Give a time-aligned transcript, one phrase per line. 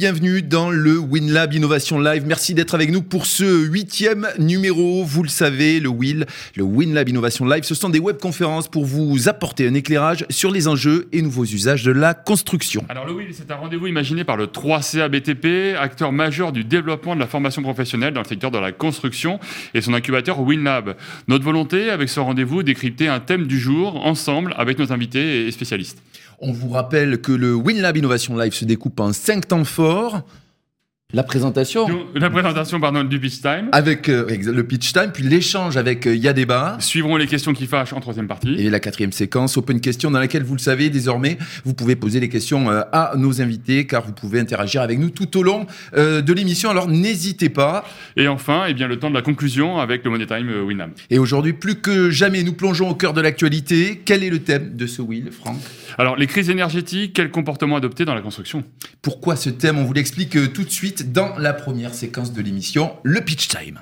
[0.00, 2.24] Bienvenue dans le WinLab Innovation Live.
[2.24, 5.04] Merci d'être avec nous pour ce huitième numéro.
[5.04, 6.24] Vous le savez, le WIL,
[6.56, 10.68] le WinLab Innovation Live, ce sont des webconférences pour vous apporter un éclairage sur les
[10.68, 12.82] enjeux et nouveaux usages de la construction.
[12.88, 17.14] Alors le WIL, c'est un rendez-vous imaginé par le 3CA BTP, acteur majeur du développement
[17.14, 19.38] de la formation professionnelle dans le secteur de la construction
[19.74, 20.96] et son incubateur WinLab.
[21.28, 25.50] Notre volonté avec ce rendez-vous, décrypter un thème du jour ensemble avec nos invités et
[25.50, 26.02] spécialistes.
[26.42, 30.22] On vous rappelle que le WinLab Innovation Live se découpe en cinq temps forts.
[31.12, 31.88] La présentation.
[32.14, 33.68] La présentation, pardon, du pitch time.
[33.72, 36.76] Avec euh, le pitch time, puis l'échange avec euh, Yadeba.
[36.78, 38.54] Suivront les questions qui fâchent en troisième partie.
[38.54, 42.20] Et la quatrième séquence, Open Question, dans laquelle, vous le savez, désormais, vous pouvez poser
[42.20, 45.66] les questions euh, à nos invités, car vous pouvez interagir avec nous tout au long
[45.96, 46.70] de l'émission.
[46.70, 47.84] Alors n'hésitez pas.
[48.16, 50.92] Et enfin, eh bien, le temps de la conclusion avec le Money Time Winam.
[51.10, 54.00] Et aujourd'hui, plus que jamais, nous plongeons au cœur de l'actualité.
[54.04, 55.58] Quel est le thème de ce Will, Franck?
[55.98, 58.62] Alors, les crises énergétiques, quel comportement adopter dans la construction?
[59.02, 59.78] Pourquoi ce thème?
[59.78, 63.80] On vous l'explique tout de suite dans la première séquence de l'émission, le pitch time.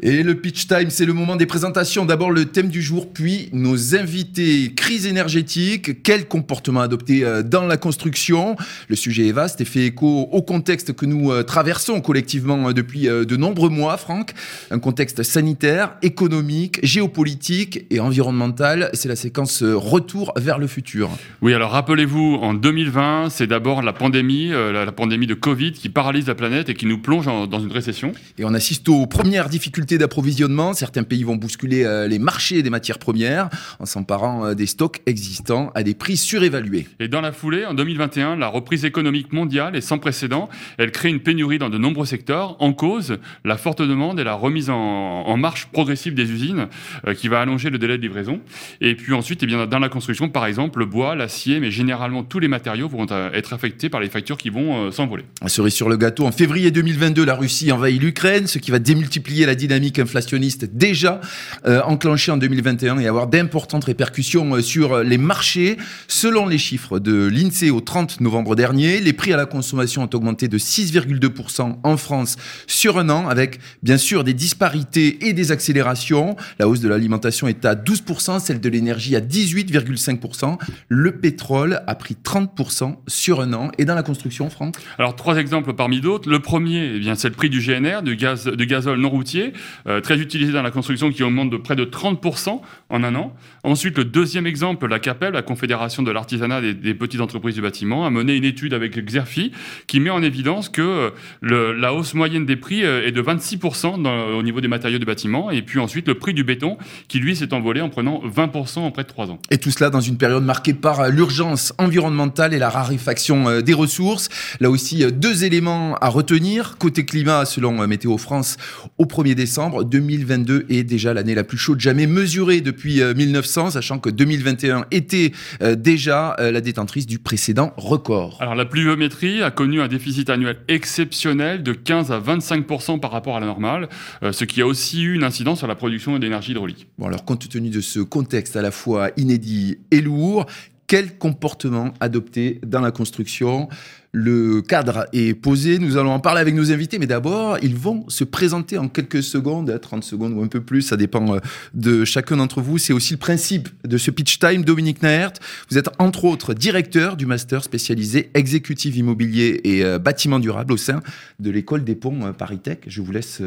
[0.00, 2.04] Et le pitch time, c'est le moment des présentations.
[2.04, 4.72] D'abord le thème du jour, puis nos invités.
[4.76, 8.54] Crise énergétique, quel comportement adopter euh, dans la construction?
[8.86, 12.72] Le sujet est vaste et fait écho au contexte que nous euh, traversons collectivement euh,
[12.72, 14.34] depuis de nombreux mois, Franck.
[14.70, 18.90] Un contexte sanitaire, économique, géopolitique et environnemental.
[18.92, 21.10] C'est la séquence retour vers le futur.
[21.42, 26.28] Oui, alors rappelez-vous, en 2020, c'est d'abord la pandémie, la pandémie de Covid qui paralyse
[26.28, 28.12] la planète et qui nous plonge dans une récession.
[28.38, 30.74] Et on assiste aux premières difficultés d'approvisionnement.
[30.74, 35.00] Certains pays vont bousculer euh, les marchés des matières premières en s'emparant euh, des stocks
[35.06, 36.86] existants à des prix surévalués.
[37.00, 40.48] Et dans la foulée, en 2021, la reprise économique mondiale est sans précédent.
[40.76, 42.56] Elle crée une pénurie dans de nombreux secteurs.
[42.60, 46.66] En cause, la forte demande et la remise en, marche progressive des usines
[47.06, 48.40] euh, qui va allonger le délai de livraison.
[48.80, 52.24] Et puis ensuite, eh bien, dans la construction, par exemple, le bois, l'acier, mais généralement
[52.24, 55.24] tous les matériaux vont être affectés par les factures qui vont s'envoler.
[55.46, 59.46] Cerise sur le gâteau, en février 2022, la Russie envahit l'Ukraine, ce qui va démultiplier
[59.46, 61.20] la dynamique inflationniste déjà
[61.66, 65.76] euh, enclenchée en 2021 et avoir d'importantes répercussions euh, sur euh, les marchés.
[66.08, 70.10] Selon les chiffres de l'INSEE au 30 novembre dernier, les prix à la consommation ont
[70.12, 75.52] augmenté de 6,2% en France sur un an, avec bien sûr des disparités et des
[75.52, 76.36] accélérations.
[76.58, 80.58] La hausse de l'alimentation est à 12%, celle de l'énergie à 18,5%.
[80.88, 83.70] Le pétrole a pris 30% sur un an.
[83.78, 84.76] Et dans la construction, Franck?
[84.98, 86.28] Alors, trois exemples parmi d'autres.
[86.28, 89.52] Le premier, eh bien, c'est le prix du GNR, du, gaz, du gazole non routier.
[89.86, 93.34] Euh, très utilisé dans la construction, qui augmente de près de 30% en un an.
[93.64, 98.06] Ensuite, le deuxième exemple, la CAPEL, la Confédération de l'artisanat des, petites entreprises du bâtiment,
[98.06, 99.52] a mené une étude avec Xerfi
[99.86, 101.12] qui met en évidence que
[101.44, 105.04] euh, la hausse moyenne des prix euh, est de 26% au niveau des matériaux du
[105.04, 105.50] bâtiment.
[105.50, 106.76] Et puis ensuite, le prix du béton,
[107.08, 109.38] qui lui s'est envolé en prenant 20% en près de 3 ans.
[109.50, 114.28] Et tout cela dans une période marquée par l'urgence environnementale et la raréfaction des ressources.
[114.60, 116.76] Là aussi, deux éléments à retenir.
[116.78, 118.56] Côté climat, selon Météo France,
[118.98, 123.70] au 1er décembre, 2022 est déjà l'année la plus chaude jamais mesurée depuis 1900, euh,
[123.70, 125.32] sachant que 2021 était
[125.62, 128.38] euh, déjà euh, la détentrice du précédent record.
[128.40, 133.36] Alors la pluviométrie a connu un déficit annuel exceptionnel de 15 à 25% par rapport
[133.36, 133.88] à la normale,
[134.30, 136.86] ce qui a aussi eu une incidence sur la production d'énergie hydraulique.
[136.98, 140.46] Bon alors compte tenu de ce contexte à la fois inédit et lourd,
[140.88, 143.68] quel comportement adopter dans la construction
[144.12, 148.08] le cadre est posé, nous allons en parler avec nos invités, mais d'abord, ils vont
[148.08, 151.38] se présenter en quelques secondes, 30 secondes ou un peu plus, ça dépend euh,
[151.74, 152.78] de chacun d'entre vous.
[152.78, 154.64] C'est aussi le principe de ce pitch time.
[154.64, 155.34] Dominique Naert,
[155.70, 160.78] vous êtes entre autres directeur du master spécialisé exécutif immobilier et euh, bâtiment durable au
[160.78, 161.02] sein
[161.38, 162.78] de l'école des ponts euh, Paris Tech.
[162.86, 163.42] Je vous laisse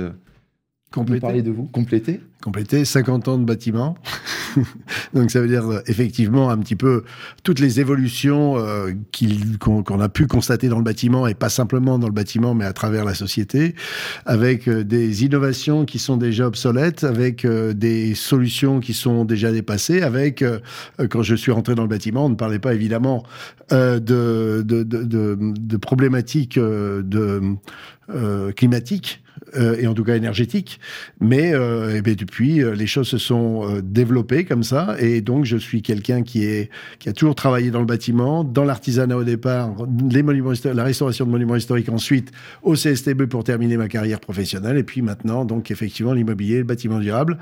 [0.91, 1.21] Compléter.
[1.21, 1.63] parler de vous.
[1.67, 2.19] Compléter.
[2.41, 3.95] Compléter 50 ans de bâtiment.
[5.13, 7.05] Donc ça veut dire euh, effectivement un petit peu
[7.43, 8.91] toutes les évolutions euh,
[9.59, 12.73] qu'on a pu constater dans le bâtiment et pas simplement dans le bâtiment mais à
[12.73, 13.73] travers la société,
[14.25, 20.01] avec euh, des innovations qui sont déjà obsolètes, avec des solutions qui sont déjà dépassées,
[20.01, 20.43] avec
[21.09, 23.23] quand je suis rentré dans le bâtiment, on ne parlait pas évidemment
[23.69, 27.41] de, de, de, de, problématiques de
[28.55, 29.20] climatiques
[29.55, 30.79] euh, et en tout cas énergétique.
[31.19, 35.57] Mais euh, eh depuis, euh, les choses se sont développées comme ça, et donc je
[35.57, 36.41] suis quelqu'un qui
[36.99, 39.75] qui a toujours travaillé dans le bâtiment, dans l'artisanat au départ,
[40.09, 42.31] les monuments la restauration de monuments historiques ensuite
[42.63, 46.99] au CSTB pour terminer ma carrière professionnelle, et puis maintenant donc effectivement l'immobilier, le bâtiment
[46.99, 47.37] durable,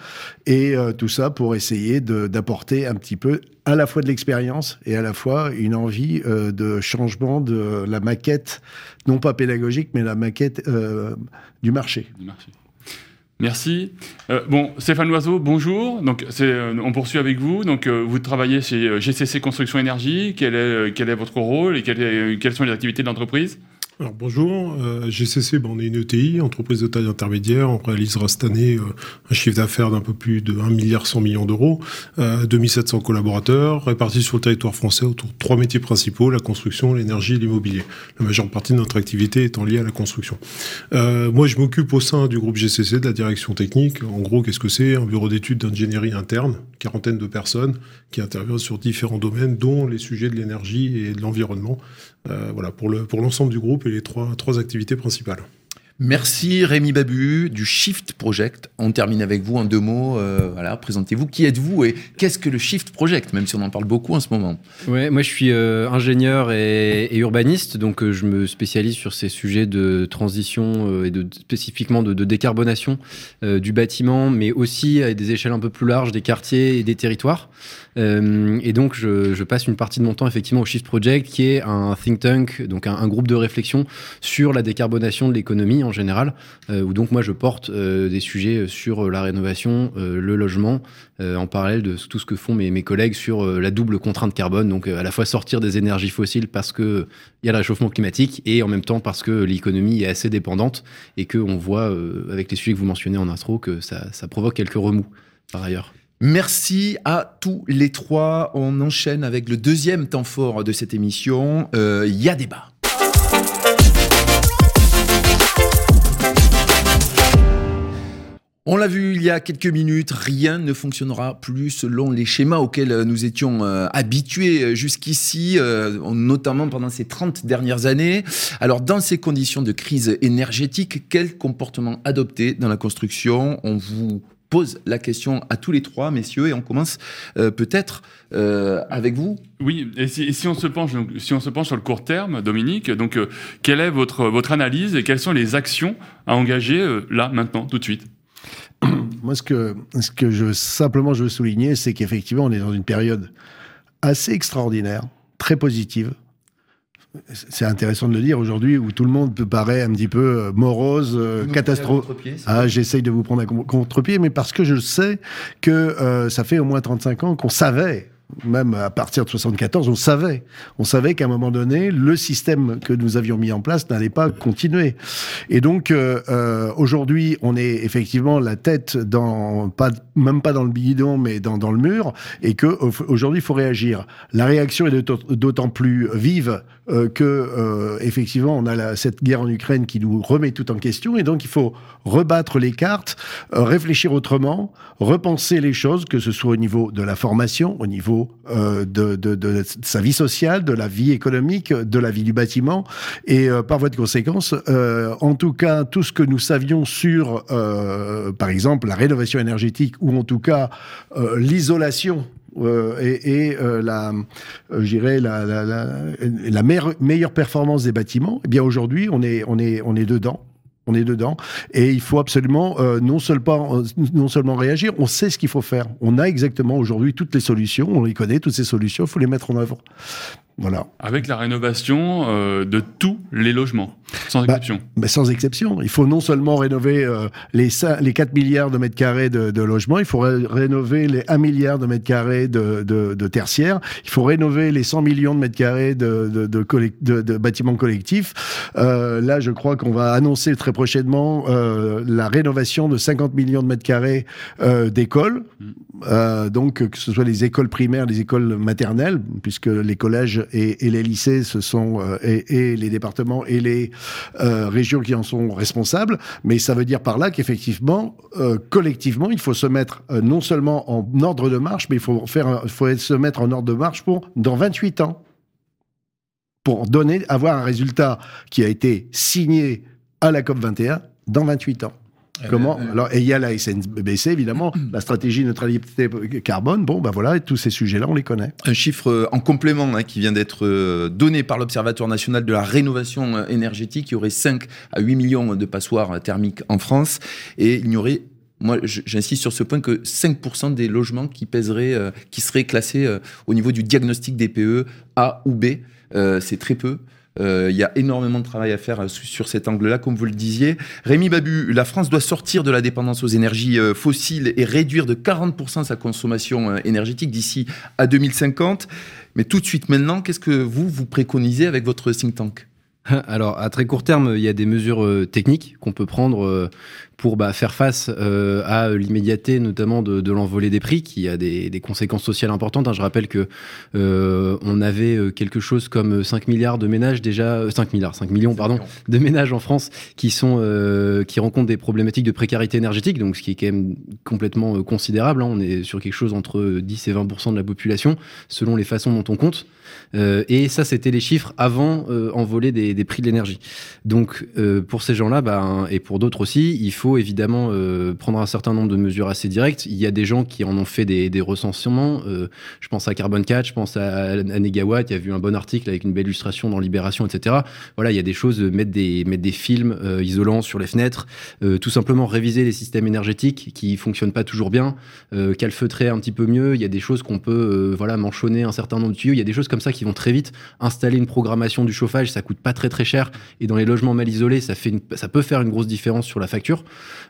[0.45, 3.39] et tout ça pour essayer d'apporter un petit peu
[3.69, 7.85] à la fois de l'expérience et à la fois une envie euh, de changement de
[7.87, 8.61] la maquette,
[9.07, 11.15] non pas pédagogique, mais la maquette euh,
[11.63, 12.07] du marché.
[13.39, 13.93] Merci.
[14.29, 16.03] Euh, bon, Stéphane Loiseau, bonjour.
[16.41, 17.63] Euh, on poursuit avec vous.
[17.63, 20.35] Donc, vous travaillez chez GCC Construction Énergie.
[20.35, 23.59] Quel est votre rôle et quelles sont les activités de l'entreprise?
[24.01, 27.69] Alors bonjour, euh, GCC, ben, on est une ETI, entreprise de taille intermédiaire.
[27.69, 28.83] On réalisera cette année euh,
[29.29, 31.81] un chiffre d'affaires d'un peu plus de 1 milliard 100 millions d'euros,
[32.17, 36.93] euh, 2700 collaborateurs répartis sur le territoire français autour de trois métiers principaux, la construction,
[36.93, 37.83] l'énergie et l'immobilier.
[38.21, 40.37] La majeure partie de notre activité étant liée à la construction.
[40.93, 44.01] Euh, moi, je m'occupe au sein du groupe GCC de la direction technique.
[44.05, 44.95] En gros, qu'est-ce que c'est?
[44.95, 47.75] Un bureau d'études d'ingénierie interne, quarantaine de personnes
[48.11, 51.79] qui interviennent sur différents domaines, dont les sujets de l'énergie et de l'environnement.
[52.29, 55.43] Euh, voilà, pour l'ensemble pour du groupe et les trois, trois activités principales.
[56.01, 58.69] Merci Rémi Babu du Shift Project.
[58.77, 60.17] On termine avec vous en deux mots.
[60.17, 61.27] Euh, voilà, présentez-vous.
[61.27, 64.21] Qui êtes-vous et qu'est-ce que le Shift Project, même si on en parle beaucoup en
[64.21, 68.93] ce moment Ouais, moi je suis euh, ingénieur et, urbaniste, donc euh, je me spécialise
[68.93, 72.97] sur ces sujets de transition et de spécifiquement de, de décarbonation
[73.41, 76.95] du bâtiment, mais aussi à des échelles un peu plus larges des quartiers et des
[76.95, 77.49] territoires.
[77.95, 81.61] Et donc je, passe une partie de mon temps effectivement au Shift Project, qui est
[81.61, 83.85] un think tank, donc un, groupe de réflexion
[84.21, 86.33] sur la décarbonation de l'économie en général,
[86.69, 90.81] euh, où donc moi je porte euh, des sujets sur euh, la rénovation, le logement,
[91.21, 94.87] en parallèle de tout ce que font mes, collègues sur la double contrainte carbone, donc
[94.87, 97.07] à la fois sortir des énergies fossiles parce que
[97.43, 100.29] il y a le réchauffement climatique et en même temps parce que l'économie est assez
[100.29, 100.85] dépendante
[101.17, 101.93] et que on voit
[102.31, 105.07] avec les sujets que vous mentionnez en intro que ça provoque quelques remous
[105.51, 105.93] par ailleurs.
[106.21, 108.51] Merci à tous les trois.
[108.53, 111.69] On enchaîne avec le deuxième temps fort de cette émission.
[111.73, 112.67] Il y a débat.
[118.71, 122.57] On l'a vu il y a quelques minutes, rien ne fonctionnera plus selon les schémas
[122.57, 128.23] auxquels nous étions euh, habitués jusqu'ici, euh, notamment pendant ces 30 dernières années.
[128.59, 133.59] Alors dans ces conditions de crise énergétique, quel comportement adopter dans la construction?
[133.63, 136.97] On vous pose la question à tous les trois, messieurs, et on commence
[137.37, 138.01] euh, peut-être
[138.31, 139.37] avec vous.
[139.59, 142.91] Oui, et si, on se penche, si on se penche sur le court terme, Dominique,
[142.91, 143.17] donc
[143.63, 145.95] quelle est votre votre analyse et quelles sont les actions
[146.27, 148.05] à engager là, maintenant, tout de suite?
[149.23, 152.71] Moi, ce que, ce que je, simplement je veux souligner, c'est qu'effectivement, on est dans
[152.71, 153.31] une période
[154.01, 155.03] assez extraordinaire,
[155.37, 156.13] très positive.
[157.33, 160.19] C'est intéressant de le dire aujourd'hui où tout le monde peut paraît un petit peu
[160.19, 162.43] euh, morose, euh, catastrophique.
[162.45, 165.17] Ah, j'essaye de vous prendre à contre-pied, mais parce que je sais
[165.59, 168.11] que euh, ça fait au moins 35 ans qu'on savait
[168.45, 170.43] même à partir de 74, on savait,
[170.77, 174.09] on savait qu'à un moment donné, le système que nous avions mis en place n'allait
[174.09, 174.95] pas continuer.
[175.49, 180.69] Et donc euh aujourd'hui, on est effectivement la tête dans pas même pas dans le
[180.69, 182.13] bidon, mais dans, dans le mur,
[182.43, 182.67] et que
[183.07, 184.05] aujourd'hui il faut réagir.
[184.31, 189.47] La réaction est d'autant plus vive euh, que euh, effectivement on a cette guerre en
[189.47, 193.15] Ukraine qui nous remet tout en question, et donc il faut rebattre les cartes,
[193.53, 197.85] euh, réfléchir autrement, repenser les choses, que ce soit au niveau de la formation, au
[197.87, 202.83] niveau de, sa vie sociale, de la vie économique, de la vie du bâtiment.
[203.25, 204.53] Et par voie de conséquence,
[205.21, 207.45] en tout cas, tout ce que nous savions sur,
[208.37, 210.69] par exemple, la rénovation énergétique ou en tout cas
[211.37, 212.25] l'isolation
[213.01, 214.13] et, la,
[214.79, 215.65] j'irais la, la,
[216.25, 220.41] la, meilleure, performance des bâtiments, eh bien aujourd'hui on est, on est, on est dedans
[220.89, 221.37] on est dedans.
[221.73, 225.49] Et il faut absolument euh, non, seulement, euh, non seulement réagir, on sait ce qu'il
[225.49, 225.85] faut faire.
[226.01, 229.19] On a exactement aujourd'hui toutes les solutions, on les connaît, toutes ces solutions, il faut
[229.19, 229.77] les mettre en œuvre.
[230.59, 230.87] Voilà.
[230.99, 233.95] Avec la rénovation euh, de tous les logements,
[234.27, 234.81] sans bah, exception.
[234.97, 235.81] Bah, sans exception.
[235.81, 237.69] Il faut non seulement rénover euh, les,
[238.01, 241.79] les 4 milliards de mètres carrés de, de logements, il faut rénover les 1 milliard
[241.79, 245.55] de mètres carrés de, de, de tertiaires, il faut rénover les 100 millions de mètres
[245.55, 246.27] carrés de,
[247.37, 248.33] bâtiments collectifs.
[248.75, 253.67] Euh, là, je crois qu'on va annoncer très prochainement la rénovation de 50 millions de
[253.67, 254.25] mètres carrés
[254.87, 255.43] d'écoles.
[255.59, 256.49] Mm.
[256.49, 261.03] donc, que ce soit les écoles primaires, les écoles maternelles, puisque les collèges et, les
[261.03, 263.91] lycées, ce sont euh, et, les départements et les
[264.39, 266.17] euh, régions qui en sont responsables.
[266.43, 270.91] Mais ça veut dire par là qu'effectivement, euh, collectivement, il faut se mettre non seulement
[270.91, 274.03] en ordre de marche, mais il faut faire, faut se mettre en ordre de marche
[274.03, 275.23] pour dans 28 ans
[276.63, 278.19] pour donner, avoir un résultat
[278.51, 279.83] qui a été signé
[280.21, 281.93] à la COP 21 dans 28 ans.
[282.43, 286.09] Eh Comment ben, Alors, et il y a la SNBC, évidemment, la stratégie neutralité
[286.43, 286.85] carbone.
[286.85, 288.53] Bon, ben voilà, tous ces sujets-là, on les connaît.
[288.65, 292.53] Un chiffre euh, en complément hein, qui vient d'être euh, donné par l'Observatoire national de
[292.53, 294.11] la rénovation euh, énergétique.
[294.11, 297.19] Il y aurait 5 à 8 millions de passoires thermiques en France
[297.57, 298.21] et il n'y aurait
[298.61, 303.07] moi, j'insiste sur ce point que 5% des logements qui pèseraient, qui seraient classés
[303.47, 305.65] au niveau du diagnostic DPE A ou B,
[306.11, 306.99] c'est très peu.
[307.39, 310.25] Euh, il y a énormément de travail à faire euh, sur, cet angle-là, comme vous
[310.25, 310.77] le disiez.
[311.03, 315.05] Rémi Babu, la France doit sortir de la dépendance aux énergies euh, fossiles et réduire
[315.05, 317.65] de 40% sa consommation énergétique d'ici
[317.97, 318.87] à 2050.
[319.35, 322.68] Mais tout de suite maintenant, qu'est-ce que vous, vous préconisez avec votre think tank?
[323.27, 326.45] Alors, à très court terme, il y a des mesures euh, techniques qu'on peut prendre
[326.45, 326.69] euh,
[327.17, 331.35] pour bah, faire face euh, à l'immédiateté, notamment de, de l'envolée des prix, qui a
[331.35, 332.87] des, des conséquences sociales importantes.
[332.87, 332.93] hein.
[332.93, 333.47] Je rappelle que
[333.95, 338.29] euh, on avait quelque chose comme 5 milliards de ménages déjà, euh, 5 milliards, 5
[338.31, 342.77] millions, pardon, de ménages en France qui sont euh, qui rencontrent des problématiques de précarité
[342.77, 345.41] énergétique, donc ce qui est quand même complètement considérable.
[345.43, 345.47] hein.
[345.49, 348.15] On est sur quelque chose entre 10 et 20% de la population,
[348.47, 349.65] selon les façons dont on compte.
[350.15, 353.59] Euh, et ça, c'était les chiffres avant euh, envolée des, prix de l'énergie.
[354.05, 357.69] Donc, euh, pour ces gens-là, ben, et pour d'autres aussi, il faut évidemment
[358.17, 359.85] prendre un certain nombre de mesures assez directes.
[359.85, 362.21] Il y a des gens qui en ont fait des, recensements.
[362.25, 365.09] Je pense à Carbon 4, je pense à, à Negawatt.
[365.09, 367.57] Il y a vu un bon article avec une belle illustration dans Libération, etc.
[367.95, 371.27] Voilà, il y a des choses, mettre des, films isolants sur les fenêtres,
[371.81, 374.95] tout simplement réviser les systèmes énergétiques qui fonctionnent pas toujours bien,
[375.57, 376.75] calfeutrer un petit peu mieux.
[376.75, 379.33] Il y a des choses qu'on peut, voilà, manchonner un certain nombre de tuyaux.
[379.33, 380.51] Il y a des choses comme ça qui vont très vite.
[380.79, 383.31] Installer une programmation du chauffage, ça coûte pas très très cher.
[383.59, 386.39] Et dans les logements mal isolés, ça fait, ça peut faire une grosse différence sur
[386.39, 386.83] la facture,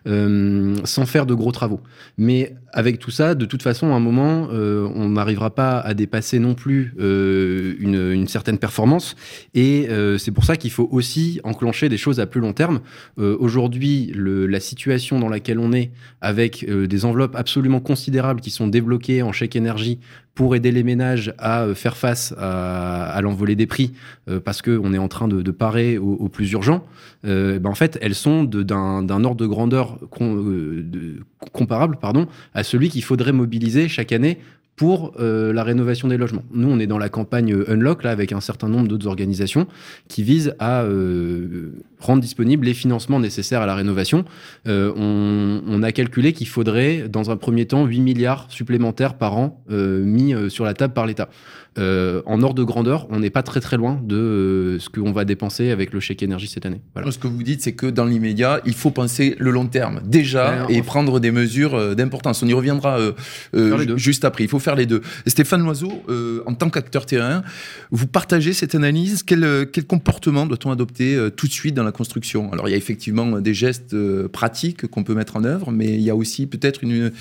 [0.08, 1.82] euh, sans faire de gros travaux.
[2.18, 5.94] Mais avec tout ça, de toute façon, à un moment, euh, on n'arrivera pas à
[5.94, 9.16] dépasser non plus euh, une, une certaine performance.
[9.54, 12.80] Et c'est pour ça qu'il faut aussi enclencher des choses à plus long terme.
[13.18, 19.22] Aujourd'hui, la situation dans laquelle on est, avec des enveloppes absolument considérables qui sont débloquées
[19.22, 20.00] en chèque énergie
[20.40, 23.92] pour aider les ménages à euh, faire face à, l'envolée des prix,
[24.30, 26.86] euh, parce qu'on est en train de, parer au, au plus urgent,
[27.26, 30.00] euh, ben en fait, elles sont d'un ordre de grandeur
[31.52, 31.98] comparable
[32.54, 34.38] à celui qu'il faudrait mobiliser chaque année
[34.80, 36.46] pour euh, la rénovation des logements.
[36.54, 39.68] Nous, on est dans la campagne Unlock, là, avec un certain nombre d'autres organisations
[40.08, 44.24] qui visent à euh, rendre disponibles les financements nécessaires à la rénovation.
[44.70, 49.36] Euh, on, on a calculé qu'il faudrait, dans un premier temps, 8 milliards supplémentaires par
[49.38, 51.28] an mis sur la table par l'État.
[51.78, 55.12] Euh, en ordre de grandeur, on n'est pas très très loin de euh, ce qu'on
[55.12, 56.82] va dépenser avec le chèque énergie cette année.
[56.94, 57.12] Voilà.
[57.12, 60.66] Ce que vous dites, c'est que dans l'immédiat, il faut penser le long terme déjà
[60.66, 62.42] Ouais, et prendre des mesures euh, d'importance.
[62.44, 63.00] On y reviendra
[63.54, 64.44] euh, juste après.
[64.46, 65.02] Il faut faire les deux.
[65.26, 66.04] Et Stéphane Loiseau,
[66.46, 67.44] en tant qu'acteur terrain,
[67.92, 69.24] vous partagez cette analyse.
[69.24, 72.52] Quel, quel comportement doit-on adopter tout de suite dans la construction?
[72.52, 73.96] Alors, il y a effectivement des gestes
[74.28, 77.12] pratiques qu'on peut mettre en œuvre, mais il y a aussi peut-être une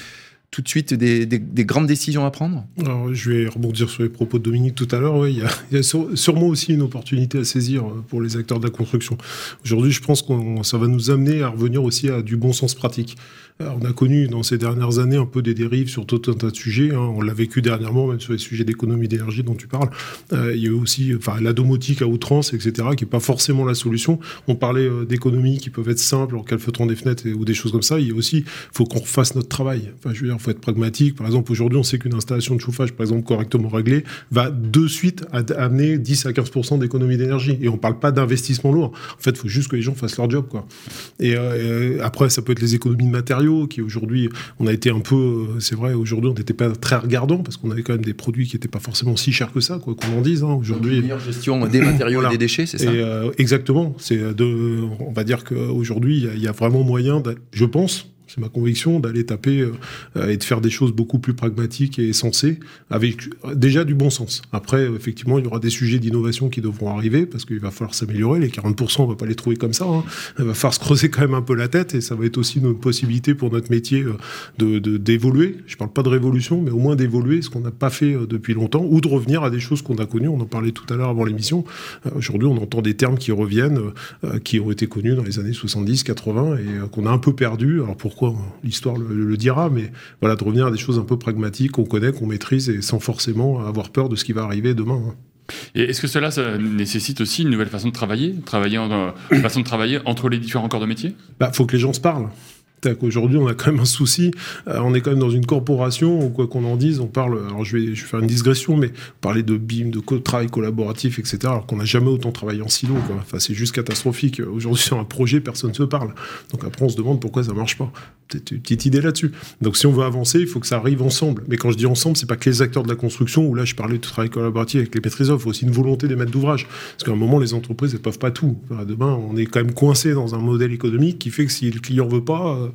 [0.50, 2.64] tout de suite des, des- des grandes décisions à prendre
[3.12, 5.28] je vais rebondir sur les propos de Dominique tout à l'heure.
[5.28, 5.36] Il
[5.72, 9.18] y a, sûrement aussi une opportunité à saisir euh, pour les acteurs de la construction.
[9.64, 12.74] Aujourd'hui, je pense que ça va nous amener à revenir aussi à du bon sens
[12.74, 13.16] pratique.
[13.60, 16.34] Alors, on a connu dans ces dernières années un peu des dérives sur tout un
[16.34, 16.94] tas de sujets.
[16.94, 17.12] hein.
[17.16, 19.90] On l'a vécu dernièrement, même sur les sujets d'économie d'énergie dont tu parles.
[20.32, 23.18] Euh, il y a eu aussi enfin, la domotique à outrance, etc., qui n'est pas
[23.18, 24.20] forcément la solution.
[24.46, 27.72] On parlait euh, d'économies qui peuvent être simples en calfeutrant des fenêtres ou des choses
[27.72, 27.98] comme ça.
[27.98, 29.90] Il y a aussi, faut qu'on refasse notre travail.
[29.98, 31.16] Enfin, je veux dire, faut être pragmatique.
[31.16, 34.86] Par exemple, aujourd'hui, on sait qu'une installation de chauffage, par exemple, correctement réglée, va de
[34.86, 37.58] suite amener 10 à 15% d'économie d'énergie.
[37.60, 38.92] Et on parle pas d'investissement lourd.
[39.18, 40.64] En fait, il faut juste que les gens fassent leur job, quoi.
[41.18, 44.28] Et euh, après, ça peut être les économies de matériaux qui aujourd'hui,
[44.58, 47.70] on a été un peu, c'est vrai, aujourd'hui, on n'était pas très regardant parce qu'on
[47.70, 50.18] avait quand même des produits qui n'étaient pas forcément si chers que ça, quoi qu'on
[50.18, 50.42] en dise.
[50.44, 50.52] hein.
[50.60, 52.28] Aujourd'hui, Une meilleure gestion des matériaux Voilà.
[52.34, 53.94] et des déchets, c'est ça et euh, exactement.
[53.98, 58.38] C'est de, on va dire qu'aujourd'hui, il y y, a vraiment moyen, je pense, c'est
[58.40, 59.60] ma conviction, d'aller taper
[60.16, 63.22] euh, et de faire des choses beaucoup plus pragmatiques et sensées, avec
[63.54, 64.42] déjà du bon sens.
[64.52, 67.94] Après, effectivement, il y aura des sujets d'innovation qui devront arriver parce qu'il va falloir
[67.94, 68.38] s'améliorer.
[68.40, 69.86] Les 40%, on va pas les trouver comme ça.
[69.86, 70.04] hein.
[70.38, 72.38] Il va falloir se creuser quand même un peu la tête et ça va être
[72.38, 74.14] aussi une possibilité pour notre métier euh,
[74.58, 75.56] de de- d'évoluer.
[75.66, 78.26] Je parle pas de révolution, mais au moins d'évoluer, ce qu'on n'a pas fait euh,
[78.26, 80.28] depuis longtemps, ou de revenir à des choses qu'on a connues.
[80.28, 81.64] On en parlait tout à l'heure avant l'émission.
[82.06, 83.80] Euh, Aujourd'hui, on entend des termes qui reviennent,
[84.24, 87.32] euh, qui ont été connus dans les années 70, 80 et qu'on a un peu
[87.32, 87.80] perdu.
[87.82, 88.17] Alors pourquoi
[88.62, 91.84] L'histoire le, le dira, mais voilà, de revenir à des choses un peu pragmatiques qu'on
[91.84, 95.00] connaît, qu'on maîtrise et sans forcément avoir peur de ce qui va arriver demain.
[95.10, 95.14] hein.
[95.74, 99.10] Et est-ce que cela ça nécessite aussi une nouvelle façon de travailler, travailler en, euh,
[99.30, 101.14] une façon de travailler entre les différents corps de métier?
[101.40, 102.28] Bah, faut que les gens se parlent.
[102.82, 104.30] Qu'aujourd'hui, on a quand même un souci.
[104.66, 107.40] Euh, on est quand même dans une corporation où, quoi qu'on en dise, on parle.
[107.46, 111.18] Alors, je vais, je vais faire une digression, mais parler de BIM, de travail collaboratif,
[111.18, 112.94] etc., alors qu'on n'a jamais autant travaillé en silo.
[113.06, 113.16] Quoi.
[113.20, 114.40] Enfin, c'est juste catastrophique.
[114.40, 116.14] Aujourd'hui, sur un projet, personne ne se parle.
[116.50, 117.90] Donc après, on se demande pourquoi ça marche pas.
[118.28, 119.32] Peut-être une petite idée là-dessus.
[119.62, 121.44] Donc, si on veut avancer, il faut que ça arrive ensemble.
[121.48, 123.64] Mais quand je dis ensemble, c'est pas que les acteurs de la construction, où là,
[123.64, 126.66] je parlais de travail collaboratif avec les maîtrises faut aussi une volonté des maîtres d'ouvrage.
[126.66, 128.58] Parce qu'à un moment, les entreprises, elles peuvent pas tout.
[128.86, 131.80] Demain, on est quand même coincé dans un modèle économique qui fait que si le
[131.80, 132.67] client veut pas, euh,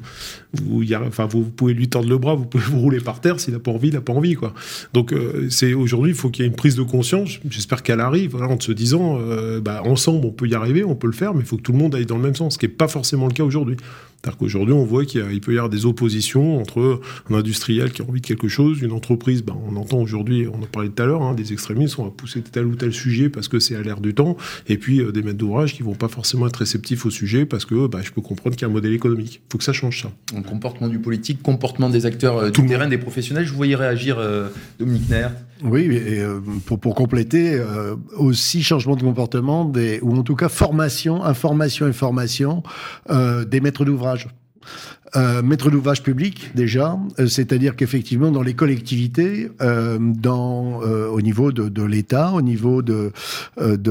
[0.53, 3.39] vous, pouvez lui tordre le bras, vous pouvez vous rouler par terre.
[3.39, 4.53] S'il n'a pas envie, il n'a pas envie, quoi.
[4.93, 5.13] Donc,
[5.49, 7.39] c'est aujourd'hui, il faut qu'il y ait une prise de conscience.
[7.49, 9.19] J'espère qu'elle arrive, en se disant,
[9.61, 11.71] bah, ensemble, on peut y arriver, on peut le faire, mais il faut que tout
[11.71, 13.77] le monde aille dans le même sens, ce qui n'est pas forcément le cas aujourd'hui.
[14.23, 18.05] C'est-à-dire qu'aujourd'hui, on voit qu'il peut y avoir des oppositions entre un industriel qui a
[18.05, 21.05] envie de quelque chose, une entreprise, ben, on entend aujourd'hui, on en parlait tout à
[21.05, 23.81] l'heure, hein, des extrémistes, on va pousser tel ou tel sujet parce que c'est à
[23.81, 24.37] l'air du temps,
[24.69, 27.65] et puis euh, des maîtres d'ouvrage qui vont pas forcément être réceptifs au sujet parce
[27.65, 29.41] que ben, je peux comprendre qu'il y a un modèle économique.
[29.45, 30.11] Il faut que ça change ça.
[30.33, 33.43] Un comportement du politique, comportement des acteurs euh, du terrain, des professionnels.
[33.43, 34.47] Je vous voyais réagir, euh,
[34.79, 35.33] Dominique Nair.
[35.63, 36.23] Oui, et
[36.65, 37.61] pour, compléter,
[38.17, 42.63] aussi changement de comportement, ou en tout cas formation, information et formation
[43.09, 44.27] des maîtres d'ouvrage.
[45.15, 51.83] Euh, maître d'ouvrage public déjà, euh, c'est-à-dire qu'effectivement dans les collectivités, euh, au niveau de,
[51.83, 53.11] l'État, au niveau de,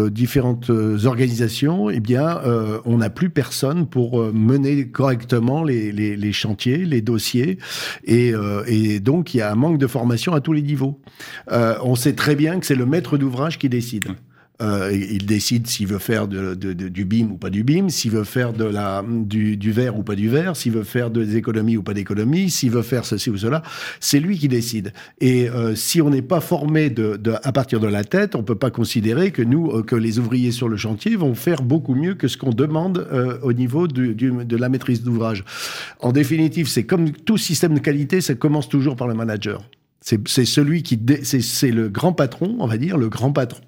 [0.09, 0.71] différentes
[1.05, 2.41] organisations, eh bien,
[2.85, 7.59] on n'a plus personne pour mener correctement les, chantiers, les dossiers,
[8.05, 8.33] et,
[9.01, 11.01] donc il y a un manque de formation à tous les niveaux.
[11.51, 14.05] on sait très bien que c'est le maître d'ouvrage qui décide.
[14.63, 18.53] Euh, il décide s'il veut faire du BIM ou pas du BIM, s'il veut faire
[18.53, 22.71] du, verre ou pas du verre, s'il veut faire des économies ou pas d'économies, s'il
[22.71, 23.63] veut faire ceci ou cela.
[23.99, 24.93] C'est lui qui décide.
[25.21, 26.95] Et euh, si on n'est pas formé
[27.43, 30.53] à partir de la tête, on peut pas considérer que nous, euh, que les ouvriers
[30.53, 33.09] sur le chantier vont faire beaucoup mieux que ce qu'on demande
[33.43, 35.45] au niveau de la maîtrise d'ouvrage.
[36.01, 39.63] En définitive, c'est comme tout système de qualité, ça commence toujours par le manager.
[40.01, 43.63] C'est celui qui, c'est le grand patron, on va dire, le grand patron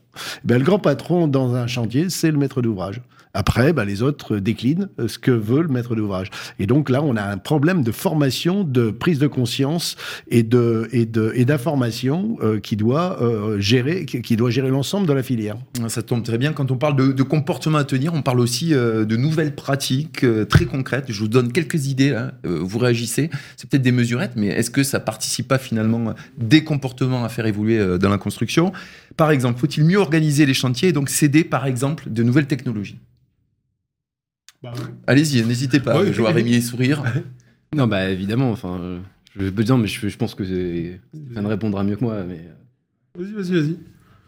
[0.45, 3.01] ben, le grand patron dans un chantier, c'est le maître d'ouvrage.
[3.35, 6.31] Après, ben, les autres déclinent ce que veut le maître d'ouvrage.
[6.61, 9.97] Et donc là, on a un problème de formation, de prise de conscience
[10.29, 15.25] et de et d'information euh, qui doit euh, gérer qui doit gérer l'ensemble de la
[15.25, 15.57] filière.
[15.89, 18.15] Ça tombe très bien quand on parle de, de comportement à tenir.
[18.15, 21.07] On parle aussi euh, de nouvelles pratiques très concrètes.
[21.09, 22.17] Je vous donne quelques idées.
[22.45, 23.31] Vous réagissez.
[23.57, 27.47] C'est peut-être des mesurettes, mais est-ce que ça participe pas finalement des comportements à faire
[27.47, 28.73] évoluer dans la construction?
[29.17, 32.99] Par exemple, faut-il mieux organiser les chantiers et donc céder par exemple de nouvelles technologies?
[34.63, 34.73] Bah
[35.07, 36.05] Allez-y, n'hésitez pas.
[36.11, 37.03] je vois Rémi sourire.
[37.77, 38.51] non, bah évidemment.
[38.51, 39.01] Enfin,
[39.37, 42.25] je veux dire, mais je, je pense que ne répondra mieux que moi.
[42.25, 42.41] Mais...
[43.17, 43.77] Vas-y, vas-y, vas-y.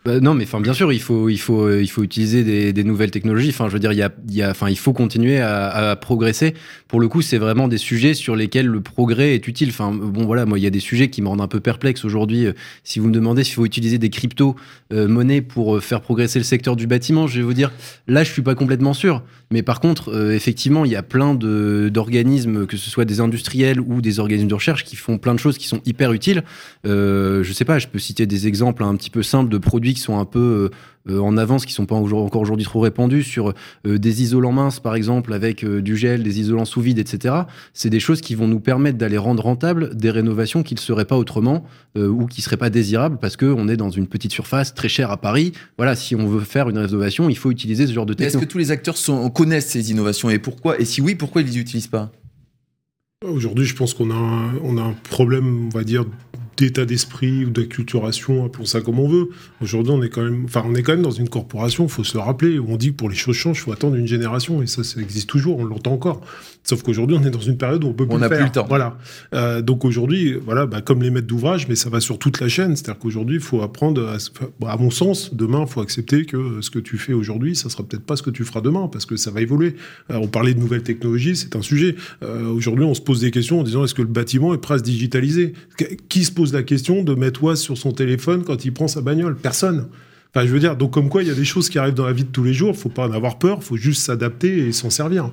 [0.07, 3.11] Bah, non, mais enfin, bien sûr, il faut, il faut, il faut utiliser des, nouvelles
[3.11, 3.49] technologies.
[3.49, 5.99] Enfin, je veux dire, il y a, il y a, enfin, il faut continuer à,
[6.01, 6.55] progresser.
[6.87, 9.71] Pour le coup, c'est vraiment des sujets sur lesquels le progrès est utile.
[9.71, 12.05] Enfin, bon, voilà, moi, il y a des sujets qui me rendent un peu perplexe
[12.05, 12.47] aujourd'hui.
[12.85, 14.55] Si vous me demandez s'il faut utiliser des crypto
[14.92, 17.73] monnaies pour faire progresser le secteur du bâtiment, je vais vous dire,
[18.07, 19.25] là, je suis pas complètement sûr.
[19.53, 23.81] Mais par contre, euh, effectivement, il y a plein d'organismes, que ce soit des industriels
[23.81, 26.42] ou des organismes de recherche, qui font plein de choses qui sont hyper utiles.
[26.85, 29.95] Euh, je sais pas, je peux citer des exemples un petit peu simples de produits
[29.97, 30.71] qui sont un peu
[31.09, 33.53] euh, en avance, qui sont pas encore aujourd'hui trop répandus, sur
[33.87, 37.35] euh, des isolants minces, par exemple, avec du gel, des isolants sous vide, etc.
[37.75, 41.05] C'est des choses qui vont nous permettre d'aller rendre rentable des rénovations qui ne seraient
[41.05, 41.65] pas autrement
[41.97, 45.17] ou qui seraient pas désirables parce qu'on est dans une petite surface très chère à
[45.17, 45.53] Paris.
[45.79, 48.37] Voilà, si on veut faire une rénovation, il faut utiliser ce genre de technologie.
[48.37, 51.43] Est-ce que tous les acteurs sont connaissent ces innovations et pourquoi Et si oui, pourquoi
[51.43, 52.13] ils les utilisent pas?
[53.25, 56.05] Aujourd'hui, je pense qu'on a, un, on a un problème, on va dire,
[56.57, 59.29] d'état d'esprit ou d'acculturation, appelons ça comme on veut.
[59.61, 62.16] Aujourd'hui, on est quand même, enfin, on est quand même dans une corporation, faut se
[62.16, 64.62] le rappeler, où on dit que pour les choses changent, il faut attendre une génération,
[64.62, 66.23] et ça, ça existe toujours, on l'entend encore.
[66.67, 68.39] Sauf qu'aujourd'hui, on est dans une période où on peut plus on le faire.
[68.39, 68.67] Plus le temps.
[68.69, 68.99] Voilà.
[69.35, 72.49] Euh, donc aujourd'hui, voilà, bah, comme les maîtres d'ouvrage, mais ça va sur toute la
[72.49, 72.75] chaîne.
[72.75, 74.17] C'est-à-dire qu'aujourd'hui, il faut apprendre, à,
[74.59, 77.71] bah, à, mon sens, demain, il faut accepter que ce que tu fais aujourd'hui, ça
[77.71, 79.77] sera peut-être pas ce que tu feras demain, parce que ça va évoluer.
[80.11, 81.95] Euh, on parlait de nouvelles technologies, c'est un sujet.
[82.25, 84.75] Euh, aujourd'hui, on se pose des questions en disant est-ce que le bâtiment est prêt
[84.75, 85.53] à se digitaliser
[86.09, 89.03] Qui se pose la question de mettre OIS sur son téléphone quand il prend sa
[89.03, 89.37] bagnole?
[89.37, 89.87] Personne.
[90.35, 92.07] Enfin, je veux dire, donc comme quoi il y a des choses qui arrivent dans
[92.07, 94.03] la vie de tous les jours, il faut pas en avoir peur, il faut juste
[94.03, 95.31] s'adapter et s'en servir.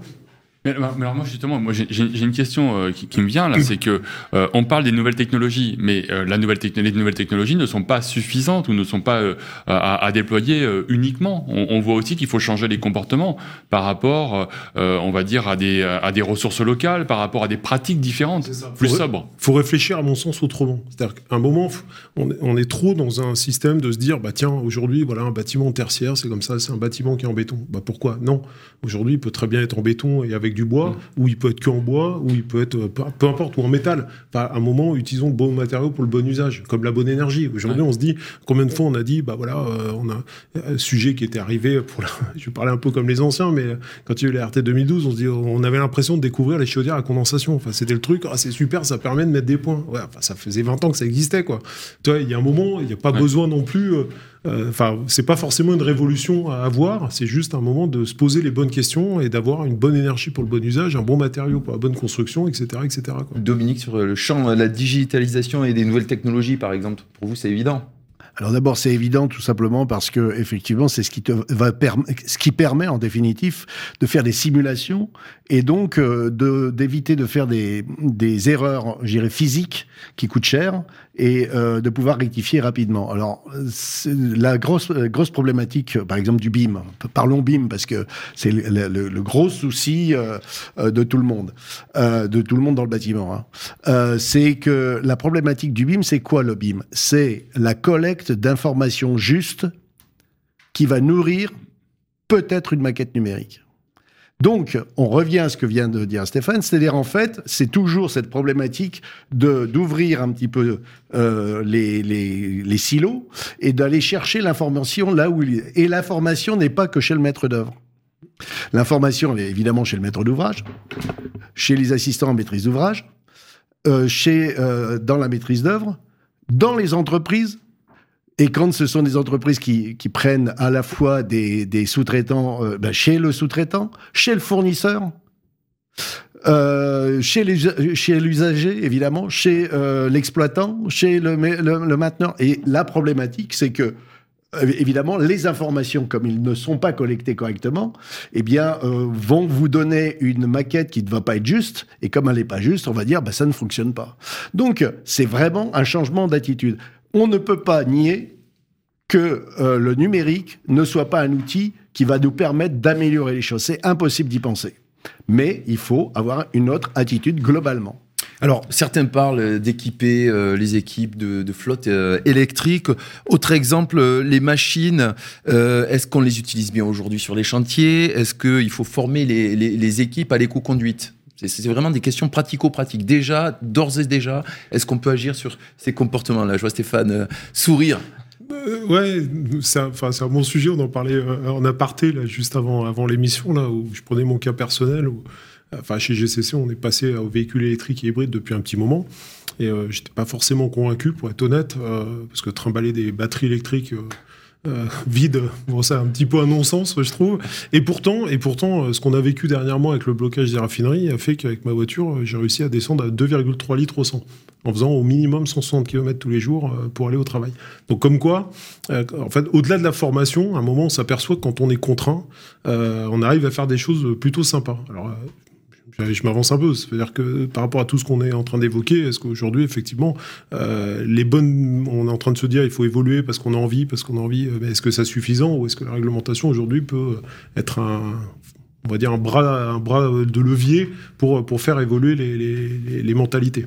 [0.66, 3.76] Mais, alors moi justement, moi j'ai une question euh, qui, qui, me vient là, c'est
[3.76, 4.02] que
[4.34, 7.84] euh, on parle des nouvelles technologies, mais euh, la nouvelle les nouvelles technologies ne sont
[7.84, 9.22] pas suffisantes ou ne sont pas
[9.68, 11.46] à, à, déployer uniquement.
[11.50, 13.36] On, on, voit aussi qu'il faut changer les comportements
[13.70, 17.58] par rapport, on va dire, à des à des ressources locales, par rapport à des
[17.58, 19.30] pratiques différentes, plus faut sobres.
[19.40, 20.82] Il faut réfléchir à mon sens autrement.
[20.90, 21.70] C'est-à-dire qu'à un moment,
[22.16, 25.24] on est, on est, trop dans un système de se dire, bah tiens, aujourd'hui, voilà
[25.24, 27.58] un bâtiment tertiaire, c'est comme ça, c'est un bâtiment qui est en béton.
[27.70, 28.18] Bah pourquoi?
[28.22, 28.42] Non.
[28.84, 31.22] Aujourd'hui, il peut très bien être en béton et avec du bois, mm.
[31.22, 33.68] ou il peut être qu'en bois, ou il peut être euh, peu, importe, ou en
[33.68, 34.08] métal.
[34.34, 37.08] Enfin, à un moment, utilisons le bon matériau pour le bon usage, comme la bonne
[37.08, 37.50] énergie.
[37.54, 40.24] Aujourd'hui, on se dit, combien de fois on a dit, bah voilà, euh, on a
[40.56, 42.10] un sujet qui était arrivé pour la...
[42.36, 44.60] je parlais un peu comme les anciens, mais quand il y a eu la RT
[44.60, 47.56] 2012, on se dit, on avait l'impression de découvrir les chaudières à condensation.
[47.56, 49.84] Enfin, c'était le truc, ah, c'est super, ça permet de mettre des points.
[49.88, 51.60] Ouais, enfin, ça faisait 20 ans que ça existait, quoi.
[52.04, 53.94] Tu vois, il y a un moment, il n'y a pas besoin non plus.
[53.94, 54.06] Euh, euh,
[54.46, 58.42] enfin, c'est pas forcément une révolution à avoir, c'est juste un moment de se poser
[58.42, 61.60] les bonnes questions et d'avoir une bonne énergie pour le bon usage, un bon matériau
[61.60, 63.02] pour la bonne construction, etc., etc.
[63.28, 63.40] quoi.
[63.40, 67.36] Dominique, sur le champ de la digitalisation et des nouvelles technologies, par exemple, pour vous,
[67.36, 67.84] c'est évident.
[68.36, 71.72] Alors d'abord, c'est évident tout simplement parce que effectivement, c'est ce qui te va
[72.26, 73.68] ce qui permet en définitif
[74.00, 75.10] de faire des simulations
[75.52, 80.46] et donc euh, de d'éviter de faire des des erreurs, je dirais physiques qui coûtent
[80.46, 80.84] cher
[81.16, 83.12] et euh, de pouvoir rectifier rapidement.
[83.12, 83.44] Alors
[84.06, 86.84] la grosse euh, grosse problématique, par exemple du BIM.
[87.14, 90.40] Parlons BIM parce que c'est le, le- le gros souci euh,
[90.80, 91.54] euh, de tout le monde,
[91.96, 93.34] euh, de tout le monde dans le bâtiment.
[93.34, 93.46] hein.
[93.88, 96.84] Euh, c'est que la problématique du BIM, c'est quoi le BIM?
[96.92, 99.68] C'est la collecte d'informations justes
[100.74, 101.52] qui va nourrir
[102.28, 103.63] peut-être une maquette numérique.
[104.42, 108.12] Donc, on revient à ce que vient de dire Stéphane, c'est-à-dire en fait, c'est toujours
[108.12, 110.82] cette problématique de d'ouvrir un petit peu
[111.16, 115.72] euh, les, les, silos et d'aller chercher l'information là où il est.
[115.76, 117.74] Et l'information n'est pas que chez le maître d'œuvre.
[118.74, 120.64] L'information, est évidemment chez le maître d'ouvrage,
[121.56, 123.10] chez les assistants en maîtrise d'ouvrage,
[123.88, 125.98] euh, chez euh, dans la maîtrise d'œuvre,
[126.52, 127.60] dans les entreprises.
[128.38, 132.92] Et quand ce sont des entreprises qui, prennent à la fois des, sous-traitants euh, ben,
[132.92, 135.12] chez le sous-traitant, chez le fournisseur,
[136.46, 142.36] euh, chez l'usager, évidemment, chez euh, l'exploitant, chez le, le, mainteneur.
[142.40, 143.96] Et la problématique, c'est que
[144.62, 147.94] évidemment, les informations, comme ils ne sont pas collectées correctement,
[148.34, 151.88] eh bien, euh, vont vous donner une maquette qui ne va pas être juste.
[152.02, 154.18] Et comme elle n'est pas juste, on va dire, bah, ça ne fonctionne pas.
[154.54, 156.78] Donc, c'est vraiment un changement d'attitude.
[157.14, 158.36] On ne peut pas nier
[159.08, 163.44] que euh, le numérique ne soit pas un outil qui va nous permettre d'améliorer les
[163.44, 163.64] choses.
[163.64, 164.74] C'est impossible d'y penser.
[165.28, 168.02] Mais il faut avoir une autre attitude globalement.
[168.42, 172.88] Alors, certains parlent d'équiper euh, les équipes de, de flotte euh, électrique.
[173.30, 175.14] Autre exemple, les machines,
[175.46, 178.12] est-ce qu'on les utilise bien aujourd'hui sur les chantiers?
[178.12, 181.14] Est-ce qu'il faut former les équipes à l'éco-conduite?
[181.48, 183.06] C'est, vraiment des questions pratico-pratiques.
[183.06, 186.56] Déjà, d'ores et déjà, est-ce qu'on peut agir sur ces comportements-là?
[186.56, 188.00] Je vois Stéphane euh, sourire.
[188.52, 189.28] Euh, ouais,
[189.62, 190.70] c'est un, bon sujet.
[190.70, 194.38] On en parlait euh, en aparté là, juste avant, l'émission, là, où je prenais mon
[194.38, 195.08] cas personnel.
[195.78, 199.08] Enfin, chez GCC, on est passé aux véhicules électriques et hybrides depuis un petit moment.
[199.60, 203.48] Et euh, j'étais pas forcément convaincu, pour être honnête, euh, parce que trimballer des batteries
[203.48, 203.94] électriques.
[204.66, 207.40] Euh, vides, bon, c'est un petit peu un non-sens, je trouve.
[207.74, 211.10] Et pourtant, et pourtant, euh, ce qu'on a vécu dernièrement avec le blocage des raffineries
[211.10, 214.24] a fait qu'avec ma voiture, euh, j'ai réussi à descendre à 2,3 litres au 100
[214.64, 217.52] en faisant au minimum 160 km tous les jours pour aller au travail.
[217.90, 218.50] Donc comme quoi,
[218.90, 221.76] en fait, au-delà de la formation, à un moment, on s'aperçoit que quand on est
[221.76, 222.24] contraint,
[222.64, 224.80] on arrive à faire des choses plutôt sympas.
[224.90, 225.12] Alors,
[226.00, 228.58] je, m'avance un peu, c'est-à-dire que par rapport à tout ce qu'on est en train
[228.58, 230.16] d'évoquer, est-ce qu'aujourd'hui, effectivement,
[230.54, 233.54] euh, les bonnes, on est en train de se dire, il faut évoluer parce qu'on
[233.54, 235.92] a envie, parce qu'on a envie, mais est-ce que c'est suffisant ou est-ce que la
[235.92, 237.18] réglementation aujourd'hui peut
[237.56, 238.14] être un
[238.86, 243.02] on va dire un bras, un bras de levier pour, pour faire évoluer les, les-
[243.02, 243.66] les mentalités?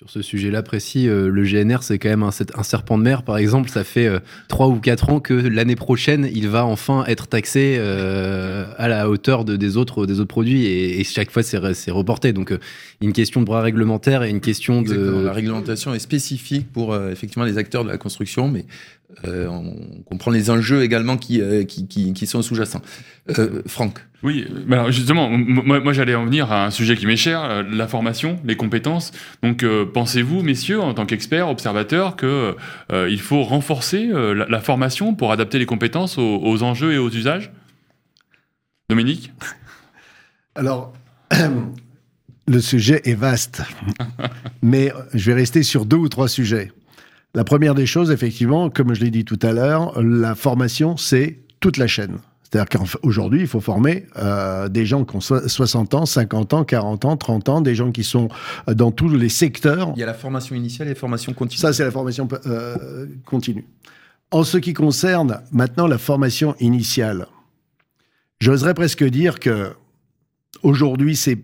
[0.00, 3.22] Sur ce sujet-là précis, euh, le GNR, c'est quand même un, un serpent de mer,
[3.22, 3.68] par exemple.
[3.68, 7.76] Ça fait euh, trois ou quatre ans que l'année prochaine, il va enfin être taxé
[7.78, 11.58] euh, à la hauteur de, des, autres, des autres produits et, et chaque fois, c'est,
[11.58, 12.32] re- c'est reporté.
[12.32, 12.58] Donc, euh,
[13.02, 15.22] une question de bras réglementaire et une question de...
[15.22, 18.64] La réglementation est spécifique pour euh, effectivement les acteurs de la construction, mais
[19.26, 22.82] euh, on comprend les enjeux également qui, euh, qui, qui, qui sont sous-jacents.
[23.38, 27.06] Euh, Franck Oui, mais alors justement, moi, moi, j'allais en venir à un sujet qui
[27.06, 29.12] m'est cher, la formation, les compétences.
[29.42, 32.56] Donc euh, pensez-vous, messieurs, en tant qu'experts, observateurs, que
[32.92, 36.92] euh, il faut renforcer euh, la, la formation pour adapter les compétences aux, aux enjeux
[36.92, 37.52] et aux usages?
[38.88, 39.32] Dominique?
[40.54, 40.92] Alors,
[42.48, 43.62] le sujet est vaste,
[44.62, 46.72] mais je vais rester sur deux ou trois sujets.
[47.34, 51.38] La première des choses, effectivement, comme je l'ai dit tout à l'heure, la formation, c'est
[51.60, 52.18] toute la chaîne.
[52.42, 56.64] C'est-à-dire qu'aujourd'hui, il faut former euh, des gens qui ont so- 60 ans, 50 ans,
[56.64, 58.28] 40 ans, 30 ans, des gens qui sont
[58.68, 59.92] euh, dans tous les secteurs.
[59.94, 61.60] Il y a la formation initiale et la formation continue.
[61.60, 63.64] Ça, c'est la formation euh, continue.
[64.32, 67.26] En ce qui concerne maintenant la formation initiale,
[68.40, 69.70] j'oserais presque dire que
[70.64, 71.38] aujourd'hui, c'est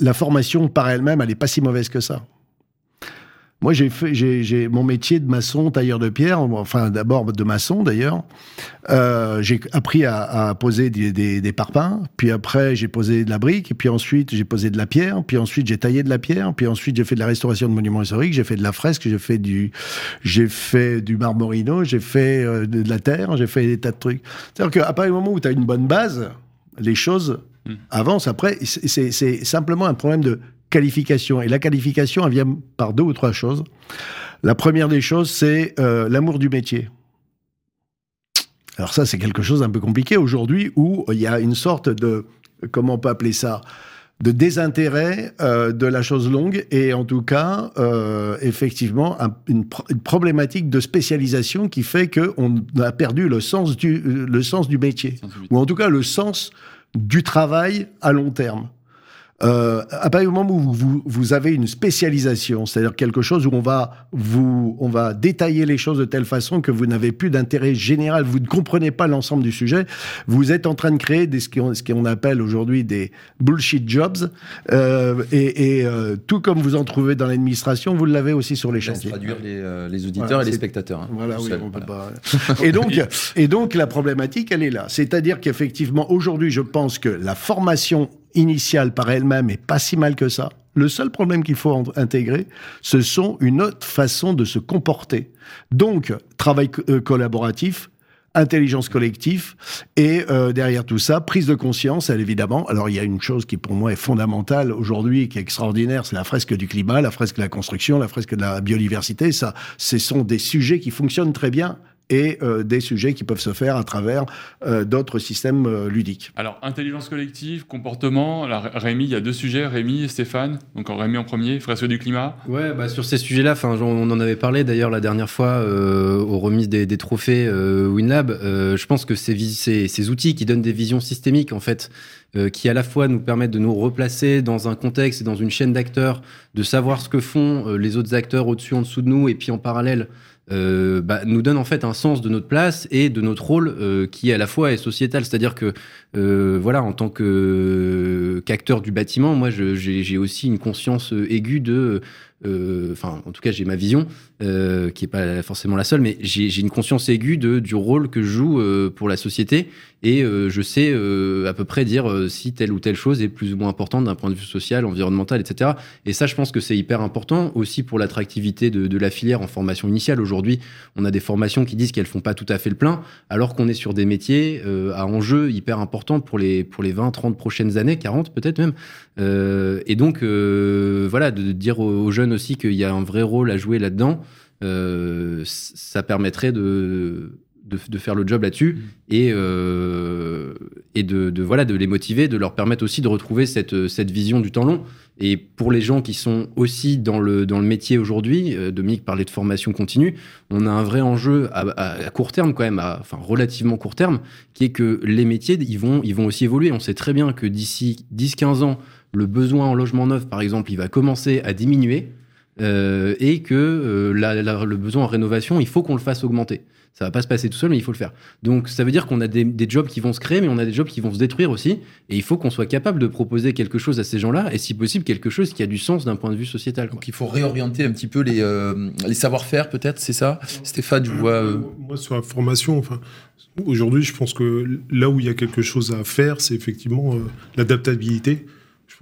[0.00, 2.24] la formation par elle-même, elle n'est pas si mauvaise que ça.
[3.62, 7.84] Moi, j'ai fait, j'ai, mon métier de maçon, tailleur de pierre, enfin d'abord de maçon
[7.84, 8.24] d'ailleurs.
[8.90, 13.30] Euh, j'ai appris à, à poser des, des, des, parpaings, puis après j'ai posé de
[13.30, 16.08] la brique, et puis ensuite j'ai posé de la pierre, puis ensuite j'ai taillé de
[16.08, 18.64] la pierre, puis ensuite j'ai fait de la restauration de monuments historiques, j'ai fait de
[18.64, 19.70] la fresque, j'ai fait du,
[20.22, 23.96] j'ai fait du marmorino, j'ai fait euh, de, la terre, j'ai fait des tas de
[23.96, 24.22] trucs.
[24.54, 26.30] C'est-à-dire qu'à partir du moment où tu as une bonne base,
[26.80, 27.74] les choses mmh.
[27.90, 28.26] avancent.
[28.26, 30.40] Après, c'est simplement un problème de
[30.72, 31.40] qualification.
[31.40, 33.62] Et la qualification, elle vient par deux ou trois choses.
[34.42, 36.88] La première des choses, c'est euh, l'amour du métier.
[38.78, 41.88] Alors ça, c'est quelque chose d'un peu compliqué aujourd'hui où il y a une sorte
[41.88, 42.24] de,
[42.72, 43.60] comment on peut appeler ça
[44.22, 49.64] de désintérêt euh, de la chose longue et en tout cas euh, effectivement une,
[50.04, 55.16] problématique de spécialisation qui fait qu'on a perdu le sens du le sens du métier
[55.50, 56.52] ou en tout cas le sens
[56.94, 58.68] du travail à long terme.
[59.42, 63.50] Euh, à partir du moment où vous, vous avez une spécialisation, c'est-à-dire quelque chose où
[63.52, 67.30] on va vous, on va détailler les choses de telle façon que vous n'avez plus
[67.30, 69.86] d'intérêt général, vous ne comprenez pas l'ensemble du sujet,
[70.26, 71.48] vous êtes en train de créer des, ce
[71.82, 74.30] qu'on appelle aujourd'hui des bullshit jobs,
[74.70, 78.70] euh, et, et euh, tout comme vous en trouvez dans l'administration, vous l'avez aussi sur
[78.70, 79.10] les chantiers.
[79.10, 81.02] traduire les, euh, les auditeurs et les spectateurs.
[81.02, 82.12] Hein, voilà, oui, on peut pas.
[82.62, 83.00] et donc,
[83.36, 88.08] et donc la problématique, elle est là, c'est-à-dire qu'effectivement aujourd'hui, je pense que la formation
[88.34, 90.48] initiale par elle-même est pas si mal que ça.
[90.74, 92.46] Le seul problème qu'il faut intégrer,
[92.80, 95.30] ce sont une autre façon de se comporter.
[95.70, 97.90] Donc, travail euh, collaboratif,
[98.34, 99.54] intelligence collective
[99.96, 102.64] et euh, derrière tout ça, prise de conscience, elle évidemment.
[102.66, 106.06] Alors il y a une chose qui pour moi est fondamentale aujourd'hui, qui est extraordinaire,
[106.06, 109.32] c'est la fresque du climat, la fresque de la construction, la fresque de la biodiversité.
[109.32, 111.78] Ça, ce sont des sujets qui fonctionnent très bien
[112.10, 114.26] et euh, des sujets qui peuvent se faire à travers
[114.66, 116.32] euh, d'autres systèmes euh, ludiques.
[116.36, 120.58] Alors, intelligence collective, comportement, alors, Rémi, il y a deux sujets, Rémi et Stéphane.
[120.76, 122.36] Donc, Rémi en premier, fresque du climat?
[122.48, 126.68] Ouais, bah, sur ces sujets-là, on en avait parlé d'ailleurs la dernière fois aux remises
[126.68, 128.38] des, trophées WinLab.
[128.42, 131.90] je pense que ces, ces, ces, outils qui donnent des visions systémiques, en fait,
[132.52, 135.50] qui à la fois nous permettent de nous replacer dans un contexte et dans une
[135.50, 136.22] chaîne d'acteurs,
[136.54, 139.50] de savoir ce que font les autres acteurs au-dessus, en dessous de nous, et puis
[139.50, 140.08] en parallèle,
[140.52, 143.68] euh, bah, nous donne en fait un sens de notre place et de notre rôle
[143.68, 145.24] euh, qui à la fois est sociétal.
[145.24, 145.72] C'est-à-dire que
[146.16, 152.02] euh, voilà, en tant qu'acteur du bâtiment, moi j'ai aussi une conscience aiguë de
[152.44, 154.06] enfin, en tout cas, j'ai ma vision,
[154.42, 158.08] euh, qui est pas forcément la seule, mais j'ai une conscience aiguë de, du rôle
[158.08, 159.68] que je joue euh, pour la société
[160.02, 160.92] et je sais
[161.46, 164.16] à peu près dire si telle ou telle chose est plus ou moins importante d'un
[164.16, 165.70] point de vue social, environnemental, etc.
[166.06, 169.42] Et ça, je pense que c'est hyper important aussi pour l'attractivité de, de, la filière
[169.42, 170.20] en formation initiale.
[170.20, 170.58] Aujourd'hui,
[170.96, 173.54] on a des formations qui disent qu'elles font pas tout à fait le plein, alors
[173.54, 174.60] qu'on est sur des métiers
[174.92, 178.72] à enjeu hyper importants pour les, pour les 20, 30 prochaines années, 40 peut-être même.
[179.86, 183.56] et donc, voilà, de, dire aux jeunes aussi qu'il y a un vrai rôle à
[183.56, 184.20] jouer là-dedans,
[184.62, 189.14] euh, ça permettrait de, de, faire le job là-dessus mmh.
[189.14, 190.54] et, euh,
[190.94, 194.40] et de, voilà, de les motiver, de leur permettre aussi de retrouver cette, cette vision
[194.40, 194.82] du temps long.
[195.18, 199.04] Et pour les gens qui sont aussi dans le, dans le métier aujourd'hui, euh, Dominique
[199.04, 200.14] parlait de formation continue,
[200.50, 204.20] on a un vrai enjeu à, court terme quand même, à, enfin relativement court terme,
[204.54, 206.72] qui est que les métiers, ils vont, ils vont aussi évoluer.
[206.72, 208.78] On sait très bien que d'ici 10-15 ans,
[209.14, 212.12] le besoin en logement neuf, par exemple, il va commencer à diminuer.
[212.62, 216.62] Euh, et que euh, le besoin en rénovation, il faut qu'on le fasse augmenter.
[216.94, 218.12] Ça va pas se passer tout seul, mais il faut le faire.
[218.42, 220.66] Donc ça veut dire qu'on a des, jobs qui vont se créer, mais on a
[220.66, 221.70] des jobs qui vont se détruire aussi.
[222.10, 224.74] Et il faut qu'on soit capable de proposer quelque chose à ces gens-là, et si
[224.74, 226.90] possible quelque chose qui a du sens d'un point de vue sociétal.
[226.90, 230.38] Donc il faut réorienter un petit peu les, euh, les savoir-faire, peut-être, c'est ça?
[230.64, 231.42] Stéphane, je vois.
[231.78, 233.00] Moi, sur la formation, enfin,
[233.64, 237.14] aujourd'hui, je pense que là où il y a quelque chose à faire, c'est effectivement
[237.56, 238.44] l'adaptabilité.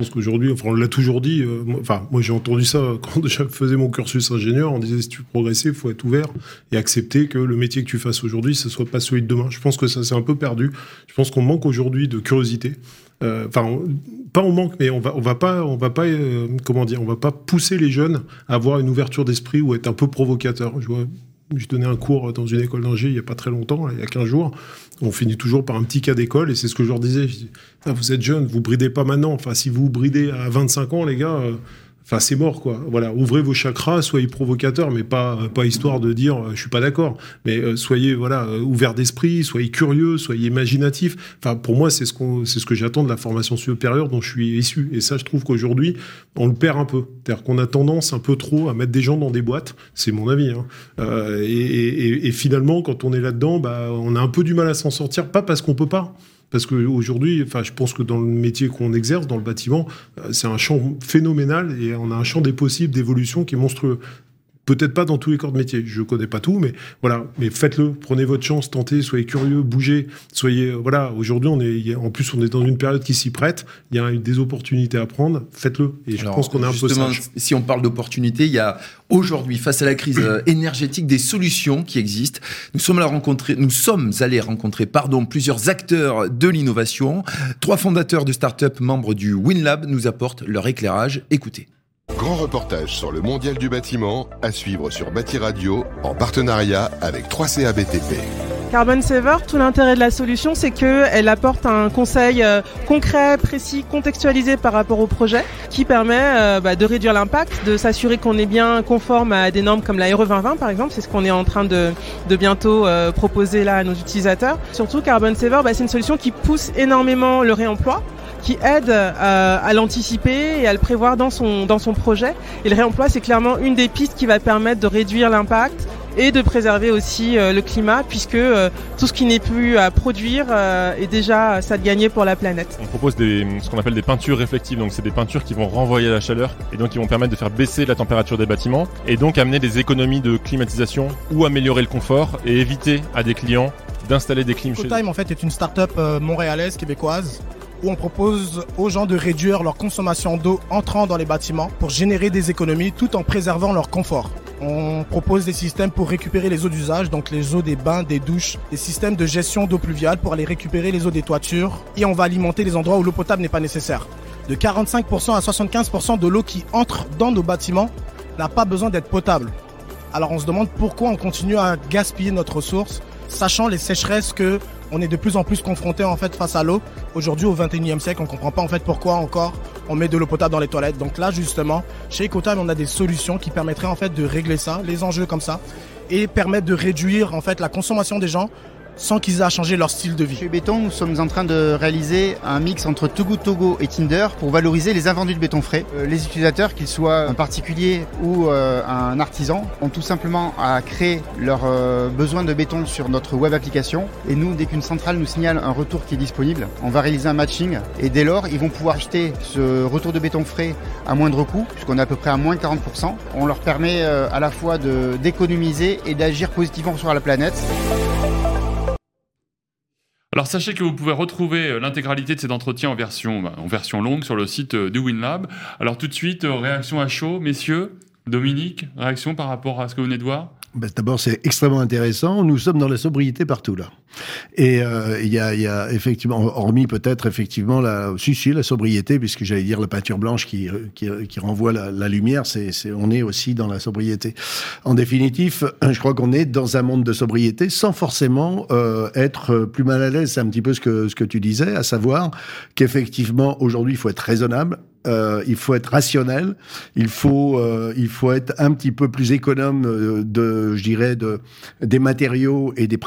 [0.01, 1.43] Je pense qu'aujourd'hui, enfin, on l'a toujours dit.
[1.43, 4.73] Euh, enfin, moi, j'ai entendu ça quand je faisais mon cursus ingénieur.
[4.73, 6.25] On disait si tu veux progresser, il faut être ouvert
[6.73, 9.49] et accepter que le métier que tu fasses aujourd'hui, ce soit pas celui de demain.
[9.51, 10.71] Je pense que ça s'est un peu perdu.
[11.07, 12.77] Je pense qu'on manque aujourd'hui de curiosité.
[13.23, 13.79] Euh, enfin,
[14.33, 17.03] pas on manque, mais on va, on va pas, on va pas, euh, comment dire,
[17.03, 20.07] on va pas pousser les jeunes à avoir une ouverture d'esprit ou être un peu
[20.07, 20.81] provocateur.
[20.81, 21.05] Je vois
[21.57, 23.99] je donnais un cours dans une école d'ingé il n'y a pas très longtemps, il
[23.99, 24.53] y a 15 jours.
[25.03, 27.27] On finit toujours par un petit cas d'école et c'est ce que je leur disais.
[27.85, 29.33] Ah, vous êtes jeunes, vous bridez pas maintenant.
[29.33, 31.55] Enfin, si vous bridez à 25 ans, les gars, euh,
[32.11, 32.81] Enfin, c'est mort, quoi.
[32.91, 36.69] Voilà, ouvrez vos chakras, soyez provocateurs, mais pas, pas histoire de dire euh, je suis
[36.69, 37.17] pas d'accord.
[37.45, 41.37] Mais euh, soyez voilà euh, ouverts d'esprit, soyez curieux, soyez imaginatifs.
[41.39, 44.21] Enfin, pour moi, c'est ce qu'on, c'est ce que j'attends de la formation supérieure dont
[44.21, 44.91] je suis issu.
[44.93, 45.97] Et ça, je trouve qu'aujourd'hui,
[46.35, 47.05] on le perd un peu.
[47.25, 49.77] C'est-à-dire qu'on a tendance un peu trop à mettre des gens dans des boîtes.
[49.95, 50.51] C'est mon avis.
[50.51, 50.67] Hein.
[50.99, 54.55] Euh, et, et, et, finalement, quand on est là-dedans, bah, on a un peu du
[54.55, 56.17] mal à s'en sortir, pas parce qu'on peut pas
[56.51, 59.87] parce qu'aujourd'hui, enfin, je pense que dans le métier qu'on exerce, dans le bâtiment,
[60.19, 63.59] euh, c'est un champ phénoménal et on a un champ des possibles d'évolution qui est
[63.59, 64.01] monstrueux.
[64.71, 67.25] Peut-être pas dans tous les corps de métier, je connais pas tout, mais voilà.
[67.41, 71.11] Mais faites-le, prenez votre chance, tentez, soyez curieux, bougez, soyez euh, voilà.
[71.11, 73.67] Aujourd'hui, on est en plus on est dans une période qui s'y prête.
[73.91, 75.95] Il y a des opportunités à prendre, faites-le.
[76.07, 77.21] Et je pense qu'on est un peu sage.
[77.35, 78.79] Si on parle d'opportunités, il y a
[79.09, 82.39] aujourd'hui face à la crise euh, énergétique des solutions qui existent.
[82.73, 87.25] Nous sommes allés rencontrer, nous sommes allés rencontrer, pardon, plusieurs acteurs de l'innovation.
[87.59, 91.25] Trois fondateurs de start-up membres du WinLab nous apportent leur éclairage.
[91.33, 91.67] Écoutez.
[92.21, 97.31] Grand reportage sur le mondial du bâtiment à suivre sur Bâti Radio en partenariat avec
[97.31, 98.15] 3CA BTP.
[98.71, 103.87] Carbon Saver, tout l'intérêt de la solution, c'est qu'elle apporte un conseil euh, concret, précis,
[103.91, 108.37] contextualisé par rapport au projet, qui permet euh, bah, de réduire l'impact, de s'assurer qu'on
[108.37, 111.25] est bien conforme à des normes comme la RE 2020 par exemple, c'est ce qu'on
[111.25, 111.91] est en train de,
[112.29, 114.59] de bientôt euh, proposer là à nos utilisateurs.
[114.73, 118.03] Surtout Carbon Saver, bah, c'est une solution qui pousse énormément le réemploi
[118.43, 122.35] qui aide à l'anticiper et à le prévoir dans son, dans son projet.
[122.65, 126.33] Et le réemploi, c'est clairement une des pistes qui va permettre de réduire l'impact, et
[126.33, 130.47] de préserver aussi euh, le climat puisque euh, tout ce qui n'est plus à produire
[130.51, 132.79] euh, est déjà ça de gagner pour la planète.
[132.83, 135.69] On propose des, ce qu'on appelle des peintures réflectives, donc c'est des peintures qui vont
[135.69, 138.87] renvoyer la chaleur et donc qui vont permettre de faire baisser la température des bâtiments
[139.07, 143.35] et donc amener des économies de climatisation ou améliorer le confort et éviter à des
[143.35, 143.73] clients
[144.09, 145.09] d'installer des clims chez eux.
[145.09, 147.41] en fait est une start-up montréalaise québécoise
[147.83, 151.91] où on propose aux gens de réduire leur consommation d'eau entrant dans les bâtiments pour
[151.91, 154.31] générer des économies tout en préservant leur confort.
[154.61, 158.19] On propose des systèmes pour récupérer les eaux d'usage, donc les eaux des bains, des
[158.19, 162.05] douches, des systèmes de gestion d'eau pluviale pour aller récupérer les eaux des toitures et
[162.05, 164.07] on va alimenter les endroits où l'eau potable n'est pas nécessaire.
[164.49, 167.89] De 45% à 75% de l'eau qui entre dans nos bâtiments
[168.39, 169.51] n'a pas besoin d'être potable.
[170.13, 174.59] Alors on se demande pourquoi on continue à gaspiller notre ressource, sachant les sécheresses que
[174.93, 176.81] on est de plus en plus confronté en fait face à l'eau.
[177.15, 179.53] Aujourd'hui, au 21e siècle, on comprend pas en fait pourquoi encore
[179.89, 180.99] on met de l'eau potable dans les toilettes.
[180.99, 184.57] Donc là, justement, chez Ecotime, on a des solutions qui permettraient en fait de régler
[184.57, 185.61] ça, les enjeux comme ça,
[186.11, 188.51] et permettre de réduire en fait la consommation des gens
[188.97, 190.37] sans qu'ils aient à changer leur style de vie.
[190.37, 194.29] Chez Béton, nous sommes en train de réaliser un mix entre Togo Togo et Tinder
[194.39, 195.85] pour valoriser les invendus de béton frais.
[195.97, 200.81] Euh, les utilisateurs, qu'ils soient un particulier ou euh, un artisan, ont tout simplement à
[200.83, 204.07] créer leurs euh, besoins de béton sur notre web application.
[204.29, 207.29] Et nous, dès qu'une centrale nous signale un retour qui est disponible, on va réaliser
[207.29, 207.79] un matching.
[208.01, 210.75] Et dès lors, ils vont pouvoir acheter ce retour de béton frais
[211.07, 213.15] à moindre coût, puisqu'on est à peu près à moins 40%.
[213.35, 217.55] On leur permet à la fois d'économiser et d'agir positivement sur la planète.
[220.41, 223.67] Alors sachez que vous pouvez retrouver euh, l'intégralité de cet entretien en version, bah, en
[223.67, 225.47] version longue sur le site euh, du WinLab.
[225.81, 227.99] Alors tout de suite, euh, réaction à chaud, messieurs.
[228.27, 230.53] Dominique, réaction par rapport à ce que vous venez de voir?
[230.75, 232.45] Ben, D'abord, c'est extrêmement intéressant.
[232.45, 233.91] Nous sommes dans la sobriété partout là.
[234.57, 238.63] Et euh, il y, a, y, a, effectivement, hormis peut-être effectivement la, si, si, la
[238.63, 242.73] sobriété, puisque j'allais dire la peinture blanche qui, qui, qui renvoie la, la lumière, c'est,
[242.93, 244.35] on est aussi dans la sobriété.
[244.85, 249.61] En définitive, je crois qu'on est dans un monde de sobriété sans forcément euh, être
[249.65, 250.33] plus mal à l'aise.
[250.33, 252.33] C'est un petit peu ce que, ce que tu disais, à savoir
[252.75, 256.57] qu'effectivement, aujourd'hui, il faut être raisonnable, euh, il faut être rationnel,
[256.95, 261.17] il faut, euh, il faut être un petit peu plus économe euh, de, je dirais,
[261.17, 261.41] de,
[261.81, 262.99] des matériaux et des,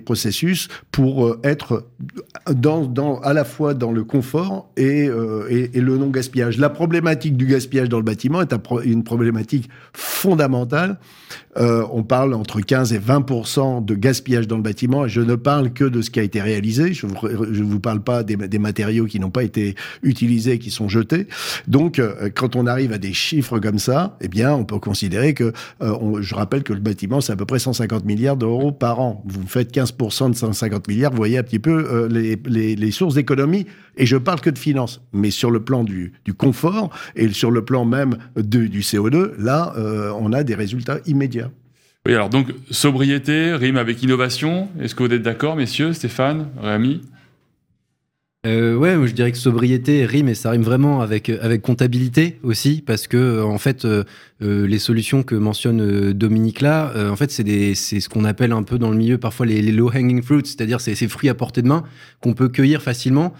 [0.00, 1.86] processus pour être
[2.46, 6.58] à la fois dans le confort et le non-gaspillage.
[6.58, 8.54] La problématique du gaspillage dans le bâtiment est
[8.84, 10.98] une problématique fondamentale.
[11.56, 14.74] On parle entre 15 et 20% de gaspillage dans le bâtiment
[15.06, 16.92] je ne parle que de ce qui a été réalisé.
[16.92, 21.26] Je ne vous, parle pas des, matériaux qui n'ont pas été utilisés, qui sont jetés.
[21.66, 25.34] Donc, euh, quand on arrive à des chiffres comme ça, eh bien, on peut considérer
[25.34, 29.00] que, euh, je rappelle que le bâtiment, c'est à peu près 150 milliards d'euros par
[29.00, 29.22] an.
[29.26, 33.66] Vous faites 15% de 150 milliards, vous voyez un petit peu euh, les, sources d'économie.
[33.96, 35.00] Et je parle que de finances.
[35.12, 39.72] Mais sur le plan du, confort et sur le plan même du CO2, là,
[40.18, 41.23] on a des résultats immédiats.
[42.06, 44.68] Oui, alors donc, sobriété rime avec innovation.
[44.80, 47.00] Est-ce que vous êtes d'accord, messieurs, Stéphane, Rémi?
[48.46, 52.82] Euh, ouais, je dirais que sobriété rime et ça rime vraiment avec avec comptabilité aussi
[52.86, 54.04] parce que euh, en fait euh,
[54.42, 58.52] euh, les solutions que mentionne Dominique là, en fait c'est des c'est ce qu'on appelle
[58.52, 61.30] un peu dans le milieu parfois les, les low hanging fruits, c'est-à-dire c'est ces fruits
[61.30, 61.84] à portée de main
[62.20, 63.32] qu'on peut cueillir facilement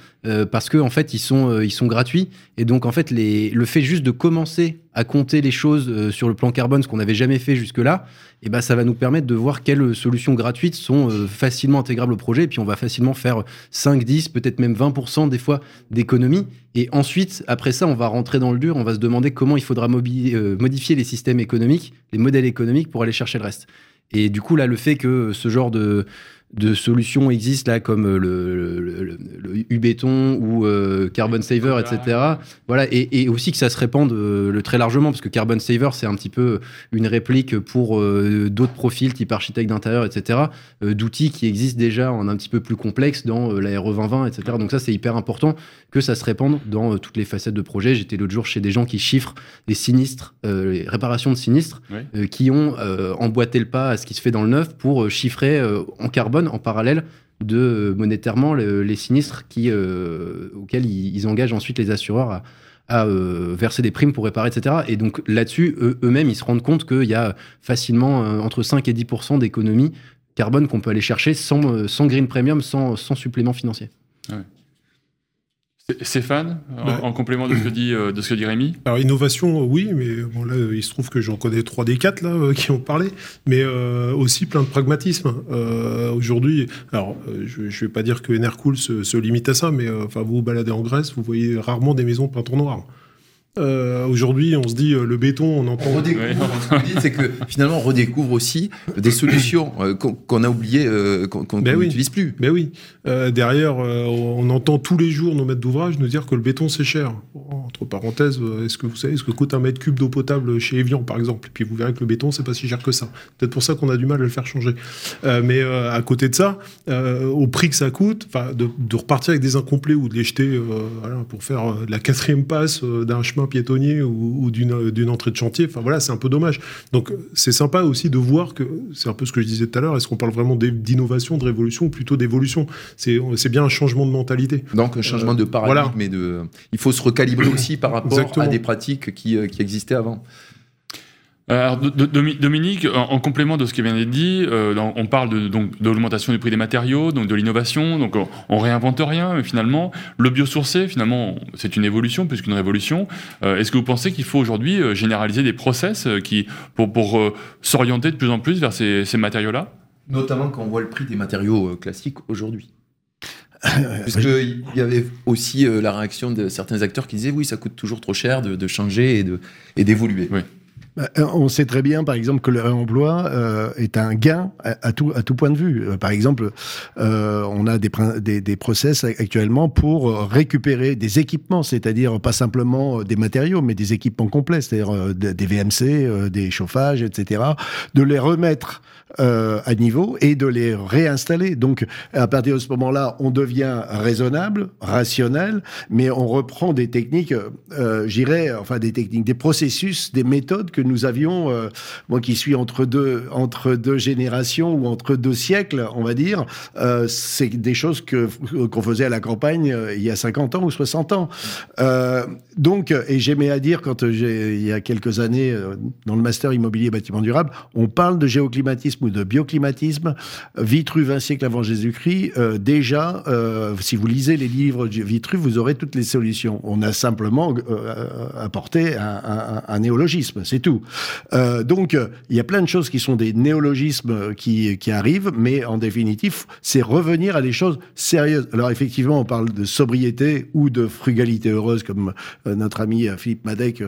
[0.50, 3.82] parce que en fait ils sont ils sont gratuits et donc en fait le fait
[3.82, 7.38] juste de commencer à compter les choses sur le plan carbone, ce qu'on n'avait jamais
[7.38, 8.06] fait jusque-là,
[8.42, 12.12] et eh ben ça va nous permettre de voir quelles solutions gratuites sont facilement intégrables
[12.12, 15.60] au projet et puis on va facilement faire 5 10 peut-être même 20% des fois
[15.90, 16.46] d'économie.
[16.74, 19.56] Et ensuite, après ça, on va rentrer dans le dur, on va se demander comment
[19.56, 23.66] il faudra euh, modifier les systèmes économiques, les modèles économiques pour aller chercher le reste.
[24.12, 26.06] Et du coup, là, le fait que ce genre de,
[26.56, 32.18] de solutions existent là comme euh, le, le, le, U-béton ou euh, Carbon Saver, etc.
[32.68, 35.58] Voilà, et, et, aussi que ça se répande euh, le très largement parce que Carbon
[35.58, 36.60] Saver c'est un petit peu
[36.92, 40.38] une réplique pour d'autres profils type architecte d'intérieur, etc.
[40.80, 44.56] d'outils qui existent déjà en un petit peu plus complexe dans la RE 2020, etc.
[44.58, 45.56] Donc ça c'est hyper important
[45.90, 47.94] que ça se répande dans toutes les facettes de projet.
[47.94, 49.34] J'étais l'autre jour chez des gens qui chiffrent
[49.66, 51.82] les sinistres, les réparations de sinistres,
[52.30, 52.76] qui ont
[53.18, 55.60] emboîté le pas à ce qui se fait dans le neuf pour chiffrer
[55.98, 57.04] en carbone en parallèle
[57.42, 62.42] de euh, monétairement les sinistres euh, auxquels ils, engagent ensuite les assureurs
[62.88, 64.76] à, euh, verser des primes pour réparer, etc.
[64.88, 68.92] Et donc là-dessus, eux-mêmes, ils se rendent compte qu'il y a facilement entre 5 et
[68.92, 69.92] 10% d'économies
[70.34, 73.88] carbone qu'on peut aller chercher sans, sans green premium, sans, sans supplément financier.
[76.00, 77.00] Stéphane, en- Bah.
[77.02, 78.74] en, complément de ce que dit, euh, de ce que dit Rémi?
[78.86, 81.98] Alors innovation, euh, oui, mais bon là, il se trouve que j'en connais trois des
[81.98, 83.08] quatre là euh, qui ont parlé,
[83.46, 85.30] mais euh, aussi plein de pragmatisme.
[85.50, 89.54] Euh, Aujourd'hui, alors euh, je, je vais pas dire que Enercool se, se limite à
[89.54, 92.48] ça, mais euh, enfin vous vous baladez en Grèce, vous voyez rarement des maisons peintes
[92.50, 92.86] en noir.
[93.58, 95.84] Euh, Aujourd'hui, on se dit euh, le béton, on entend.
[95.90, 96.34] On redécouvre, Ouais.
[96.34, 100.48] ce que vous dites, c'est que finalement on redécouvre aussi des solutions euh, qu'on a
[100.48, 101.86] oubliées, euh, qu'on qu'on Ben oui.
[101.86, 102.34] n'utilise plus.
[102.40, 102.72] Mais oui,
[103.06, 106.40] Euh, derrière, euh, on entend tous les jours nos maîtres d'ouvrage nous dire que le
[106.40, 107.12] béton c'est cher.
[107.50, 110.78] Entre parenthèses, est-ce que vous savez ce que coûte un mètre cube d'eau potable chez
[110.78, 111.50] Evian par exemple?
[111.52, 113.08] Puis vous verrez que le béton c'est pas si cher que ça.
[113.38, 114.74] Peut-être pour ça qu'on a du mal à le faire changer.
[115.24, 118.26] Euh, mais euh, à côté de ça, euh, au prix que ça coûte,
[118.56, 120.62] de, de repartir avec des incomplets ou de les jeter euh,
[121.00, 125.30] voilà, pour faire euh, la quatrième passe euh, d'un chemin piétonnier ou, ou d'une entrée
[125.30, 126.60] de chantier, enfin voilà, c'est un peu dommage.
[126.92, 128.64] Donc euh, c'est sympa aussi de voir que
[128.94, 129.96] c'est un peu ce que je disais tout à l'heure.
[129.96, 132.66] Est-ce qu'on parle vraiment d'innovation, de révolution ou plutôt d'évolution?
[132.96, 134.64] C'est bien un changement de mentalité.
[134.74, 136.04] Donc un changement de paradigme voilà.
[136.04, 136.42] et de.
[136.72, 138.46] Il faut se recalibrer aussi par rapport Exactement.
[138.46, 140.22] à des pratiques qui, euh, qui existaient avant.
[141.46, 145.04] Alors, Do- Domi- Dominique, en, en complément de ce qui vient d'être dit, euh, on
[145.06, 148.58] parle de, donc, de l'augmentation du prix des matériaux, donc de l'innovation, donc on, on
[148.58, 153.08] réinvente rien, mais finalement, le biosourcé, finalement, c'est une évolution plus qu'une révolution.
[153.42, 156.90] Euh, Est-ce que vous pensez qu'il faut aujourd'hui euh, généraliser des process euh, qui, pour,
[156.90, 159.70] pour euh, s'orienter de plus en plus vers ces, ces matériaux-là?
[160.08, 162.70] Notamment quand on voit le prix des matériaux euh, classiques aujourd'hui.
[164.04, 167.76] Puisqu'il y avait aussi euh, la réaction de certains acteurs qui disaient oui, ça coûte
[167.76, 169.24] toujours trop cher de, de changer
[169.76, 170.28] et d'évoluer.
[170.30, 170.40] Oui.
[170.96, 174.52] Bah, euh, On sait très bien, par exemple, que le réemploi euh, est un gain
[174.62, 175.88] à, tout, point de vue.
[175.88, 176.50] Euh, par exemple,
[176.96, 183.62] on a des, des, process actuellement pour récupérer des équipements, c'est-à-dire pas simplement des matériaux,
[183.62, 187.42] mais des équipements complets, c'est-à-dire des VMC, des chauffages, etc.,
[187.94, 188.82] de les remettre
[189.18, 191.56] à niveau et de les réinstaller.
[191.56, 197.34] Donc, à partir de ce moment-là, on devient raisonnable, rationnel, mais on reprend des techniques,
[198.06, 201.68] j'irais, enfin des techniques, des processus, des méthodes que nous avions, euh,
[202.08, 206.46] moi qui suis entre deux, entre deux générations ou entre deux siècles, on va dire,
[206.76, 208.28] euh, c'est des choses que
[208.66, 211.28] qu'on faisait à la campagne euh, il y a 50 ans ou 60 ans.
[212.56, 215.56] Donc, et j'aimais à dire quand j'ai, il y a quelques années,
[216.06, 220.14] dans le master immobilier et bâtiment durable, on parle de géoclimatisme ou de bioclimatisme.
[220.56, 223.24] Vitruve un siècle avant Jésus-Christ, déjà,
[223.80, 226.60] si vous lisez les livres de Vitruve, vous aurez toutes les solutions.
[226.62, 227.54] On a simplement
[228.38, 230.73] apporté un néologisme, c'est tout.
[231.32, 231.96] Euh, donc,
[232.30, 236.44] il y a plein de choses qui sont des néologismes qui, arrivent, mais en définitive,
[236.62, 238.48] c'est revenir à des choses sérieuses.
[238.52, 242.12] Alors, effectivement, on parle de sobriété ou de frugalité heureuse, comme
[242.46, 243.82] euh, notre ami euh, Philippe Madec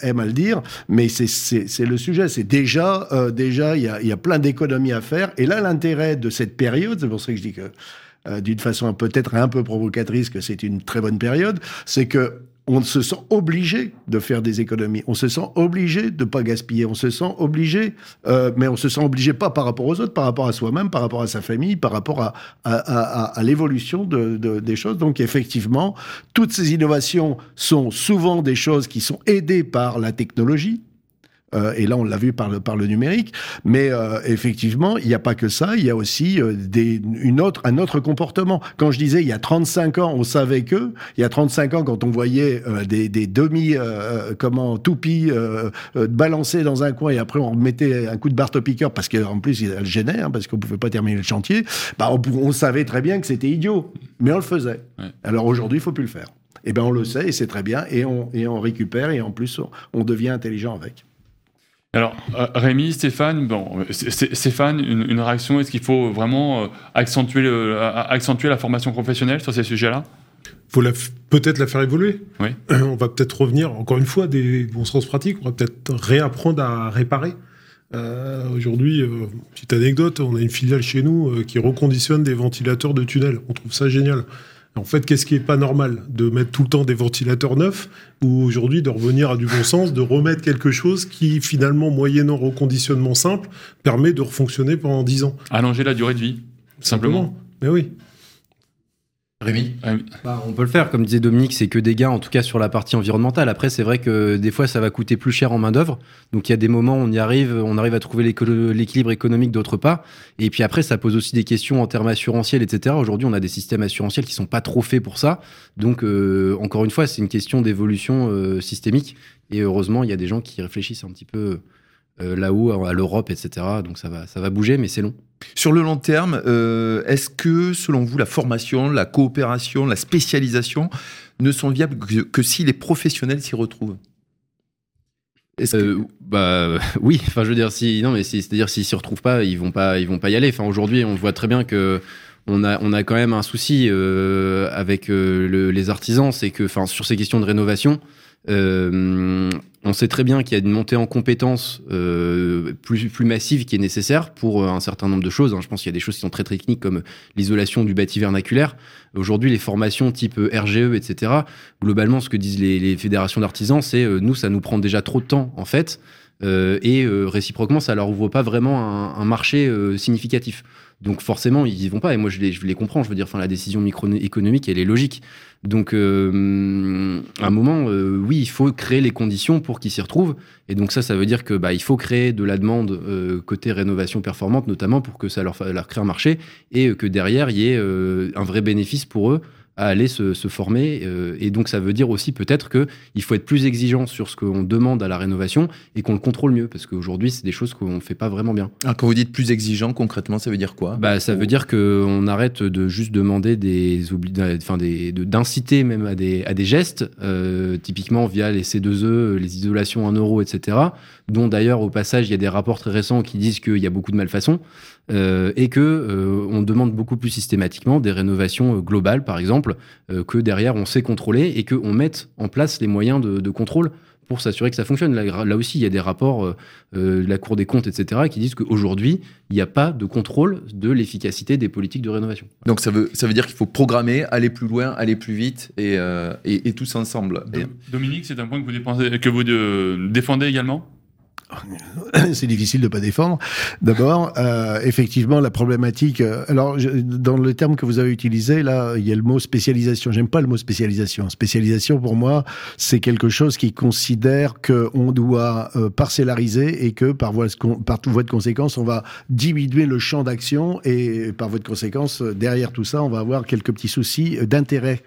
[0.00, 2.28] aime à le dire, mais c'est- le sujet.
[2.28, 5.32] C'est déjà, déjà, il y a, y a plein d'économies à faire.
[5.38, 8.92] Et là, l'intérêt de cette période, c'est pour ça que je dis que, d'une façon
[8.94, 13.16] peut-être un peu provocatrice, que c'est une très bonne période, c'est que on se sent
[13.30, 15.02] obligé de faire des économies.
[15.06, 16.84] On se sent obligé de pas gaspiller.
[16.86, 17.94] On se sent obligé,
[18.26, 20.90] euh, mais on se sent obligé pas par rapport aux autres, par rapport à soi-même,
[20.90, 24.76] par rapport à sa famille, par rapport à, à, à- à- l'évolution de, de- des
[24.76, 24.98] choses.
[24.98, 25.94] Donc effectivement,
[26.34, 30.82] toutes ces innovations sont souvent des choses qui sont aidées par la technologie.
[31.54, 33.32] Euh, et là, on l'a vu par le, par le numérique.
[33.64, 35.76] Mais euh, effectivement, il n'y a pas que ça.
[35.76, 38.60] Il y a aussi euh, des, une autre, un autre comportement.
[38.76, 40.92] Quand je disais il y a 35 ans, on savait que.
[41.16, 43.74] Il y a 35 ans, quand on voyait des, des demi,
[44.38, 45.30] comment, toupies
[45.94, 49.62] balancées dans un coin et après on mettait un coup de barre-piqueur parce qu'en plus,
[49.62, 51.64] elle gênait, hein, parce qu'on ne pouvait pas terminer le chantier,
[51.98, 53.92] bah, on, on savait très bien que c'était idiot.
[54.20, 54.80] Mais on le faisait.
[54.98, 55.06] Ouais.
[55.24, 56.26] Alors aujourd'hui, il faut plus le faire.
[56.64, 57.84] Eh ben, on le sait et c'est très bien.
[57.90, 61.04] Et on, et on récupère et en plus, on, on devient intelligent avec.
[61.94, 66.66] Alors, euh, Rémi, Stéphane, bon, euh, Stéphane, une, une réaction Est-ce qu'il faut vraiment euh,
[66.94, 70.04] accentuer, le- a- accentuer la formation professionnelle sur ces sujets-là?
[70.68, 72.20] Faut la f- peut-être la faire évoluer.
[72.40, 72.48] Oui.
[72.70, 75.38] On va peut-être revenir, encore une fois, des bons sens pratiques.
[75.40, 77.32] On va peut-être réapprendre à réparer.
[77.94, 82.34] Euh, Aujourd'hui, euh, petite anecdote, on a une filiale chez nous euh, qui reconditionne des
[82.34, 83.38] ventilateurs de tunnel.
[83.48, 84.24] On trouve ça génial.
[84.76, 87.88] En fait, qu'est-ce qui est pas normal De mettre tout le temps des ventilateurs neufs
[88.22, 92.36] ou aujourd'hui de revenir à du bon sens, de remettre quelque chose qui, finalement, moyennant
[92.36, 93.48] reconditionnement simple,
[93.82, 95.36] permet de refonctionner pendant 10 ans?
[95.50, 96.40] Allonger la durée de vie,
[96.80, 97.36] simplement.
[97.60, 97.90] Mais oui.
[99.40, 100.04] Rémi Rémi.
[100.24, 102.42] Bah, on peut le faire, comme disait Dominique, c'est que des gains, en tout cas
[102.42, 103.48] sur la partie environnementale.
[103.48, 106.00] Après, c'est vrai que des fois, ça va coûter plus cher en main-d'œuvre.
[106.32, 109.12] Donc, il y a des moments où on y arrive, on arrive à trouver l'équilibre
[109.12, 110.02] économique d'autre part.
[110.40, 112.96] Et puis après, ça pose aussi des questions en termes assurantiels, etc.
[112.98, 115.40] Aujourd'hui, on a des systèmes assurantiels qui sont pas trop faits pour ça.
[115.76, 119.14] Donc, euh, encore une fois, c'est une question d'évolution euh, systémique.
[119.52, 121.60] Et heureusement, il y a des gens qui réfléchissent un petit peu
[122.20, 123.64] là-haut à l'Europe, etc.
[123.84, 125.14] Donc ça va, ça va bouger, mais c'est long.
[125.54, 126.34] Sur le long terme,
[127.06, 130.90] est-ce que, selon vous, la formation, la coopération, la spécialisation
[131.40, 131.98] ne sont viables
[132.30, 133.96] que si les professionnels s'y retrouvent?
[135.74, 139.44] Euh, bah oui, enfin je veux dire si non mais c'est-à-dire s'ils s'y retrouvent pas,
[139.44, 140.48] ils vont pas ils vont pas y aller.
[140.48, 142.00] Enfin aujourd'hui, on voit très bien que
[142.46, 146.64] on a on a quand même un souci euh, avec euh, les artisans, c'est que
[146.64, 148.00] enfin sur ces questions de rénovation,
[148.48, 149.50] euh,
[149.84, 153.64] on sait très bien qu'il y a une montée en compétences euh, plus, plus massive
[153.64, 155.54] qui est nécessaire pour euh, un certain nombre de choses.
[155.54, 155.60] Hein.
[155.60, 157.02] Je pense qu'il y a des choses qui sont très techniques comme
[157.36, 158.76] l'isolation du bâti vernaculaire.
[159.14, 161.32] Aujourd'hui, les formations type RGE, etc.,
[161.82, 165.26] globalement, ce que disent les, fédérations d'artisans, c'est nous, ça nous prend déjà trop de
[165.26, 166.00] temps, en fait.
[166.42, 170.62] Et réciproquement, ça leur ouvre pas vraiment un, marché significatif.
[171.00, 172.12] Donc forcément, ils y vont pas.
[172.12, 173.02] Et moi, je les, comprends.
[173.02, 175.22] Je veux dire, la décision microéconomique, elle est logique.
[175.64, 180.00] Donc, euh, à un moment, euh, oui, il faut créer les conditions pour qu'ils s'y
[180.00, 180.36] retrouvent.
[180.68, 183.40] Et donc ça, ça veut dire que bah, il faut créer de la demande euh,
[183.40, 186.38] côté rénovation performante, notamment pour que ça leur, leur crée un marché
[186.72, 189.40] et que derrière, il y ait un vrai bénéfice pour eux
[189.78, 191.02] à aller se, former.
[191.04, 194.36] Euh, et donc, ça veut dire aussi peut-être qu'il faut être plus exigeant sur ce
[194.36, 196.66] qu'on demande à la rénovation et qu'on le contrôle mieux.
[196.66, 198.70] Parce qu'aujourd'hui, c'est des choses qu'on ne fait pas vraiment bien.
[198.82, 200.96] Alors, quand vous dites plus exigeant, concrètement, ça veut dire quoi?
[200.96, 204.02] Bah, Ça veut dire qu'on arrête de juste demander des
[204.56, 209.58] enfin des, d'inciter même à des, à des gestes, euh, typiquement via les C2E, les
[209.58, 210.76] isolations en euros, etc.
[211.28, 213.86] Dont d'ailleurs, au passage, il y a des rapports très récents qui disent qu'il y
[213.86, 214.58] a beaucoup de malfaçons.
[215.10, 219.76] Euh, et que euh, on demande beaucoup plus systématiquement des rénovations euh, globales, par exemple,
[220.26, 223.90] que derrière on sait contrôler et qu'on mette en place les moyens de, contrôle
[224.26, 225.14] pour s'assurer que ça fonctionne.
[225.14, 226.54] Là, aussi, il y a des rapports
[226.92, 230.62] de la Cour des comptes, etc., qui disent qu'aujourd'hui, il n'y a pas de contrôle
[230.72, 232.46] de l'efficacité des politiques de rénovation.
[232.66, 235.72] Donc ça veut, ça veut dire qu'il faut programmer, aller plus loin, aller plus vite,
[235.78, 235.96] et,
[236.44, 237.44] et, tous ensemble.
[237.90, 240.86] Dominique, c'est un point que vous, que vous défendez également?
[242.34, 243.38] c'est difficile de pas défendre.
[243.80, 246.20] D'abord, euh, effectivement, la problématique.
[246.20, 249.38] Euh, alors, dans le terme que vous avez utilisé, là, il y a le mot
[249.38, 250.12] spécialisation.
[250.12, 251.28] J'aime pas le mot spécialisation.
[251.30, 252.44] Spécialisation, pour moi,
[252.76, 257.46] c'est quelque chose qui considère que on doit euh, parcellariser et que par voie,
[257.84, 262.22] par voie de conséquence, on va diminuer le champ d'action et par voie de conséquence,
[262.22, 265.02] derrière tout ça, on va avoir quelques petits soucis d'intérêt,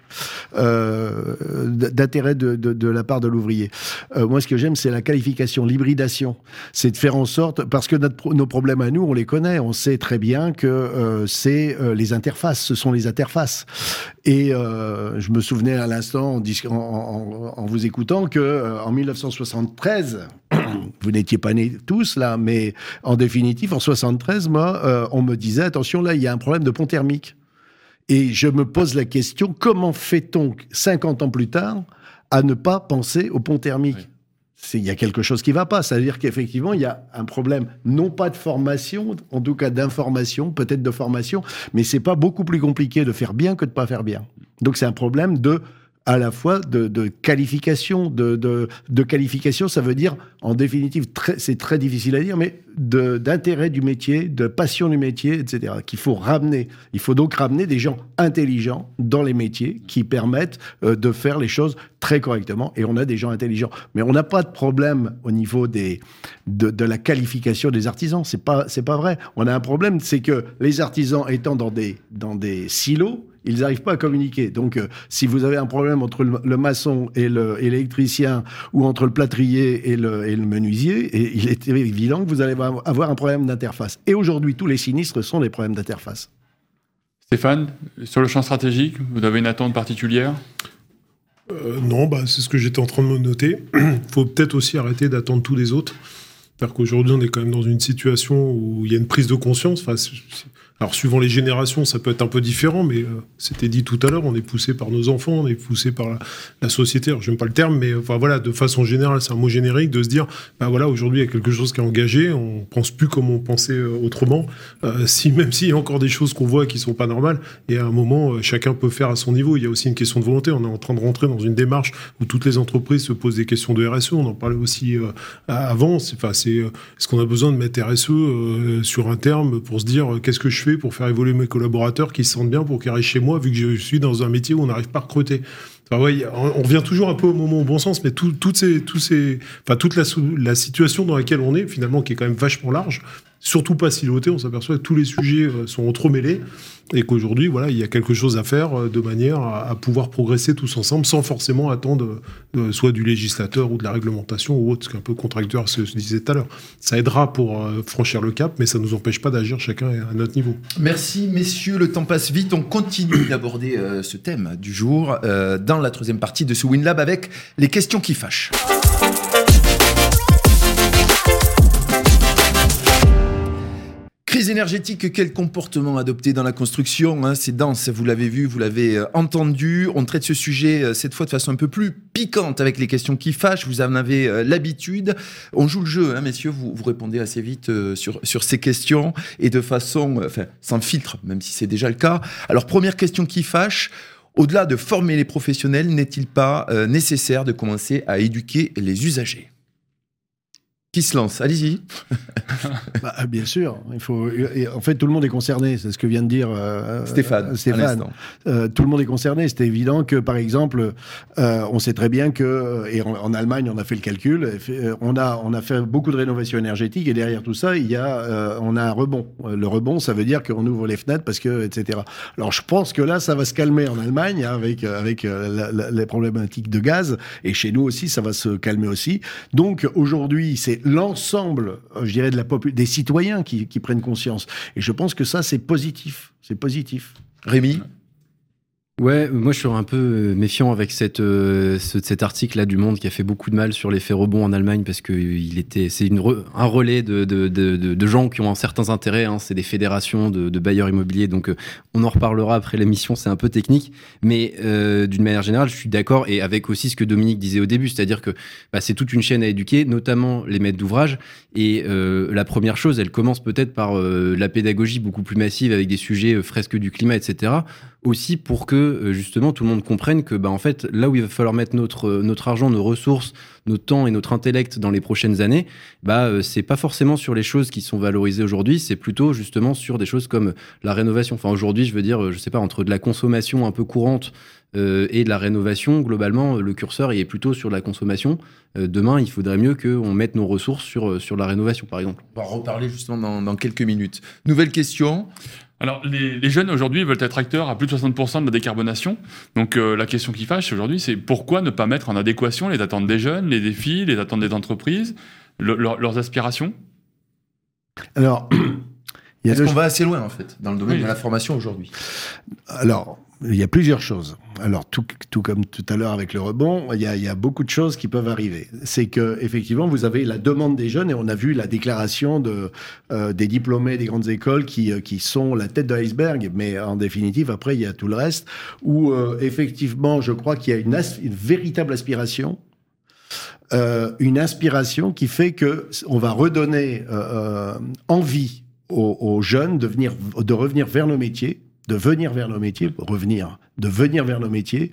[0.54, 3.70] d'intérêt de, de, de, la part de l'ouvrier.
[4.16, 6.31] moi, ce que j'aime, c'est la qualification, l'hybridation
[6.72, 9.72] c'est de faire en sorte, parce que nos problèmes à nous, on les connaît, on
[9.72, 13.66] sait très bien que euh, c'est euh, les interfaces, ce sont les interfaces.
[14.24, 20.28] Et euh, je me souvenais à l'instant, en, vous écoutant, que en 1973,
[21.02, 25.64] vous n'étiez pas nés tous là, mais en définitive, en 73, moi, on me disait
[25.64, 27.36] attention, là, il y a un problème de pont thermique.
[28.08, 31.84] Et je me pose la question comment fait-on 50 ans plus tard
[32.30, 34.08] à ne pas penser au pont thermique?
[34.74, 35.82] Il y a quelque chose qui ne va pas.
[35.82, 40.50] C'est-à-dire qu'effectivement, il y a un problème, non pas de formation, en tout cas d'information,
[40.50, 41.42] peut-être de formation,
[41.74, 44.26] mais c'est pas beaucoup plus compliqué de faire bien que de pas faire bien.
[44.60, 45.62] Donc c'est un problème de
[46.04, 48.68] à la fois de, qualification, de,
[49.04, 54.28] qualification, ça veut dire, en définitive, c'est très difficile à dire, mais d'intérêt du métier,
[54.28, 55.74] de passion du métier, etc.
[55.84, 56.68] Qu'il faut ramener.
[56.92, 61.38] Il faut donc ramener des gens intelligents dans les métiers qui permettent euh, de faire
[61.38, 62.72] les choses très correctement.
[62.76, 66.00] Et on a des gens intelligents, mais on n'a pas de problème au niveau des
[66.46, 68.24] de, la qualification des artisans.
[68.24, 69.18] C'est pas pas vrai.
[69.36, 73.60] On a un problème, c'est que les artisans étant dans des dans des silos ils
[73.60, 74.50] n'arrivent pas à communiquer.
[74.50, 79.12] Donc, euh, si vous avez un problème entre le, maçon et l'électricien, ou entre le
[79.12, 83.14] plâtrier et le, et le menuisier, et il est évident que vous allez avoir un
[83.14, 83.98] problème d'interface.
[84.06, 86.30] Et aujourd'hui, tous les sinistres sont des problèmes d'interface.
[87.26, 87.68] Stéphane,
[88.04, 90.34] sur le champ stratégique, vous avez une attente particulière?
[91.50, 93.58] Euh, Non, bah, c'est ce que j'étais en train de me noter.
[93.74, 95.94] Il faut peut-être aussi arrêter d'attendre tous les autres.
[96.60, 99.26] cest qu'aujourd'hui, on est quand même dans une situation où il y a une prise
[99.26, 99.80] de conscience.
[99.80, 99.94] Enfin,
[100.82, 104.00] alors, suivant les générations, ça peut être un peu différent, mais euh, c'était dit tout
[104.02, 106.18] à l'heure, on est poussé par nos enfants, on est poussé par
[106.60, 107.12] la, société.
[107.12, 109.90] Alors, j'aime pas le terme, mais enfin voilà, de façon générale, c'est un mot générique
[109.90, 110.26] de se dire,
[110.58, 113.30] bah voilà, aujourd'hui, il y a quelque chose qui est engagé, on pense plus comme
[113.30, 114.46] on pensait euh, autrement.
[114.82, 117.38] Euh, si même s'il y a encore des choses qu'on voit qui sont pas normales,
[117.68, 119.56] et à un moment, chacun peut faire à son niveau.
[119.56, 120.50] Il y a aussi une question de volonté.
[120.50, 123.36] On est en train de rentrer dans une démarche où toutes les entreprises se posent
[123.36, 124.14] des questions de RSE.
[124.14, 124.96] On en parlait aussi
[125.46, 125.94] avant.
[125.94, 130.40] Enfin, est-ce qu'on a besoin de mettre RSE sur un terme pour se dire, qu'est-ce
[130.40, 133.08] que je fais pour faire évoluer mes collaborateurs qui se sentent bien pour qu'ils restent
[133.08, 135.42] chez moi, vu que je suis dans un métier où on n'arrive pas à recruter.
[135.90, 136.02] Enfin,
[136.32, 138.98] on revient toujours un peu au moment au bon sens, mais tout, toutes ces, tous
[138.98, 140.04] ces, enfin, toute la,
[140.38, 143.02] la, situation dans laquelle on est, finalement, qui est quand même vachement large,
[143.42, 144.30] surtout pas siloté.
[144.30, 146.40] On s'aperçoit que tous les sujets euh, sont entremêlés
[146.94, 150.10] et qu'aujourd'hui, voilà, il y a quelque chose à faire euh, de manière à, pouvoir
[150.10, 152.20] progresser tous ensemble sans forcément attendre
[152.56, 155.84] euh, soit du législateur ou de la réglementation ou autre, ce qu'un peu contracteur se,
[155.84, 156.46] se disait tout à l'heure.
[156.80, 160.14] Ça aidera pour franchir le cap, mais ça ne nous empêche pas d'agir chacun à
[160.14, 160.54] notre niveau.
[160.78, 162.54] Merci messieurs, le temps passe vite.
[162.54, 167.30] On continue d'aborder ce thème du jour dans la troisième partie de ce WinLab avec
[167.58, 168.50] les questions qui fâchent.
[174.32, 177.34] Crise énergétique, quel comportement adopter dans la construction hein?
[177.34, 179.90] C'est dense, vous l'avez vu, vous l'avez euh, entendu.
[179.94, 182.86] On traite ce sujet euh, cette fois de façon un peu plus piquante avec les
[182.86, 183.66] questions qui fâchent.
[183.66, 185.16] Vous en avez euh, l'habitude.
[185.52, 186.48] On joue le jeu, hein, messieurs.
[186.48, 191.18] Vous, vous répondez assez vite sur, sur ces questions et de façon, enfin, sans filtre,
[191.24, 192.22] même si c'est déjà le cas.
[192.48, 193.90] Alors, première question qui fâche.
[194.34, 199.51] Au-delà de former les professionnels, n'est-il pas nécessaire de commencer à éduquer les usagers?
[200.92, 201.80] Qui se lance Allez-y.
[203.02, 204.28] Bah, bien sûr, il faut.
[204.76, 205.78] en fait, tout le monde est concerné.
[205.78, 208.04] C'est ce que vient de dire euh, Stéphane, euh, Stéphane.
[208.46, 209.48] Euh, tout le monde est concerné.
[209.48, 210.92] C'est évident que, par exemple,
[211.38, 214.58] euh, on sait très bien que, et en, en Allemagne, on a fait le calcul.
[215.00, 217.96] On a, on a fait beaucoup de rénovation énergétique et derrière tout ça, il y
[217.96, 219.26] a, on a un rebond.
[219.48, 222.00] Le rebond, ça veut dire qu'on ouvre les fenêtres parce que, etc.
[222.36, 225.72] Alors, je pense que là, ça va se calmer en Allemagne hein, avec avec la-
[225.72, 229.22] la- les problématiques de gaz et chez nous aussi, ça va se calmer aussi.
[229.54, 234.46] Donc aujourd'hui, c'est l'ensemble, euh, je dirais, de la des citoyens qui, qui prennent conscience.
[234.76, 236.32] Et je pense que ça, c'est positif.
[236.42, 237.14] C'est positif.
[237.44, 237.80] Rémi?
[239.00, 242.66] Ouais, moi je suis un peu euh, méfiant avec cette, euh, ce- cet article là
[242.66, 245.14] du Monde qui a fait beaucoup de mal sur l'effet rebond en Allemagne parce que
[245.14, 249.24] il était, c'est re- un relais de, de, de, de- gens qui ont certains intérêts.
[249.24, 251.56] Hein, c'est des fédérations de, bailleurs immobiliers, donc euh,
[251.94, 253.16] on en reparlera après l'émission.
[253.16, 256.90] C'est un peu technique, mais euh, d'une manière générale, je suis d'accord et avec aussi
[256.90, 258.32] ce que Dominique disait au début, c'est-à-dire que
[258.74, 261.18] bah, c'est toute une chaîne à éduquer, notamment les maîtres d'ouvrage.
[261.56, 265.72] Et euh, la première chose, elle commence peut-être par euh, la pédagogie beaucoup plus massive
[265.72, 267.52] avec des sujets euh, fresques du climat, etc
[268.04, 271.14] aussi pour que euh, justement tout le monde comprenne que bah, en fait là où
[271.14, 273.32] il va falloir mettre notre euh, notre argent, nos ressources,
[273.66, 275.66] notre temps et notre intellect dans les prochaines années,
[276.02, 279.74] bah euh, c'est pas forcément sur les choses qui sont valorisées aujourd'hui, c'est plutôt justement
[279.74, 281.36] sur des choses comme la rénovation.
[281.36, 284.32] Enfin aujourd'hui, je veux dire, je sais pas entre de la consommation un peu courante
[284.74, 288.38] et de la rénovation, globalement, le curseur est plutôt sur la consommation.
[288.74, 292.24] Demain, il faudrait mieux qu'on mette nos ressources sur sur la rénovation, par exemple.
[292.34, 294.22] On va reparler justement dans quelques minutes.
[294.46, 295.26] Nouvelle question.
[295.82, 299.18] Alors, les, les jeunes aujourd'hui veulent être acteurs à plus de 60% de la décarbonation.
[299.56, 302.80] Donc, euh, la question qui fâche aujourd'hui, c'est pourquoi ne pas mettre en adéquation les
[302.80, 305.16] attentes des jeunes, les défis, les attentes des entreprises,
[305.58, 306.72] le- leur- leurs aspirations?
[308.14, 308.48] Alors,
[309.44, 311.02] Est-ce qu'on va assez loin en fait dans le domaine Oui.
[311.02, 311.90] de la formation aujourd'hui?
[312.68, 314.36] Alors, il y a plusieurs choses.
[314.60, 315.04] Alors, tout,
[315.42, 318.28] comme tout à l'heure avec le rebond, il y, a, beaucoup de choses qui peuvent
[318.28, 318.68] arriver.
[318.84, 322.42] C'est que effectivement, vous avez la demande des jeunes et on a vu la déclaration
[323.10, 326.78] euh, des diplômés des grandes écoles qui, euh, qui sont la tête de l'iceberg, mais
[326.78, 328.46] en définitive, après, il y a tout le reste
[328.82, 330.96] où euh, effectivement, je crois qu'il y a une,
[331.30, 332.58] véritable aspiration
[334.20, 337.04] une inspiration qui fait que on va redonner
[338.06, 341.62] envie aux, aux jeunes de venir, de revenir vers nos métiers,
[341.92, 344.86] de venir vers nos métiers, revenir, de venir vers nos métiers,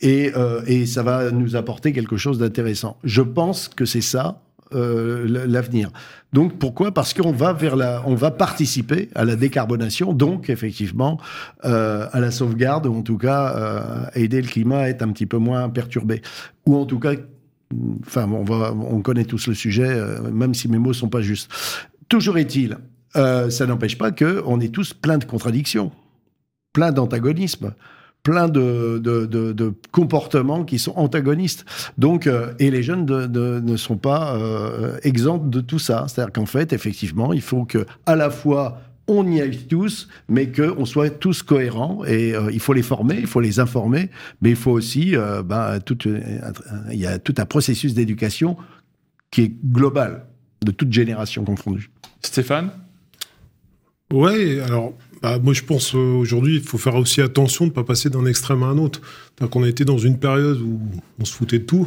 [0.00, 2.92] et, euh, et ça va nous apporter quelque chose d'intéressant.
[3.16, 4.26] Je pense que c'est ça.
[4.74, 5.90] euh, l'avenir.
[6.32, 6.92] Donc pourquoi?
[6.92, 11.20] Parce qu'on va vers la, on va participer à la décarbonation, donc effectivement
[11.64, 15.12] euh, à la sauvegarde ou en tout cas euh, aider le climat à être un
[15.12, 16.22] petit peu moins perturbé,
[16.66, 17.12] ou en tout cas
[18.06, 20.00] Enfin, on, va, on connaît tous le sujet,
[20.32, 21.50] même si mes mots sont pas justes.
[22.08, 22.78] Toujours est-il,
[23.12, 25.90] ça n'empêche pas qu'on est tous plein de contradictions,
[26.76, 27.72] plein d'antagonismes,
[28.22, 31.64] plein de, de, de- de comportements qui sont antagonistes.
[31.96, 36.04] Donc, euh, et les jeunes de- de- ne sont pas euh, exempts de tout ça.
[36.06, 38.64] C'est-à-dire qu'en fait, effectivement, il faut que à la fois
[39.08, 42.04] on y aille tous, mais qu'on soit tous cohérents.
[42.04, 44.10] Et euh, il faut les former, il faut les informer,
[44.42, 47.94] mais il faut aussi, euh, ben, tout, euh, un- il y a tout un processus
[47.94, 48.56] d'éducation
[49.30, 50.26] qui est global,
[50.68, 51.88] de toute génération confondue.
[52.20, 52.68] Stéphane?
[54.12, 54.92] Ouais, alors
[55.22, 58.10] bah, moi je pense euh, aujourd'hui il faut faire aussi attention de ne pas passer
[58.10, 59.00] d'un extrême à un autre.
[59.50, 60.80] Qu'on a été dans une période où
[61.20, 61.86] on se foutait de tout.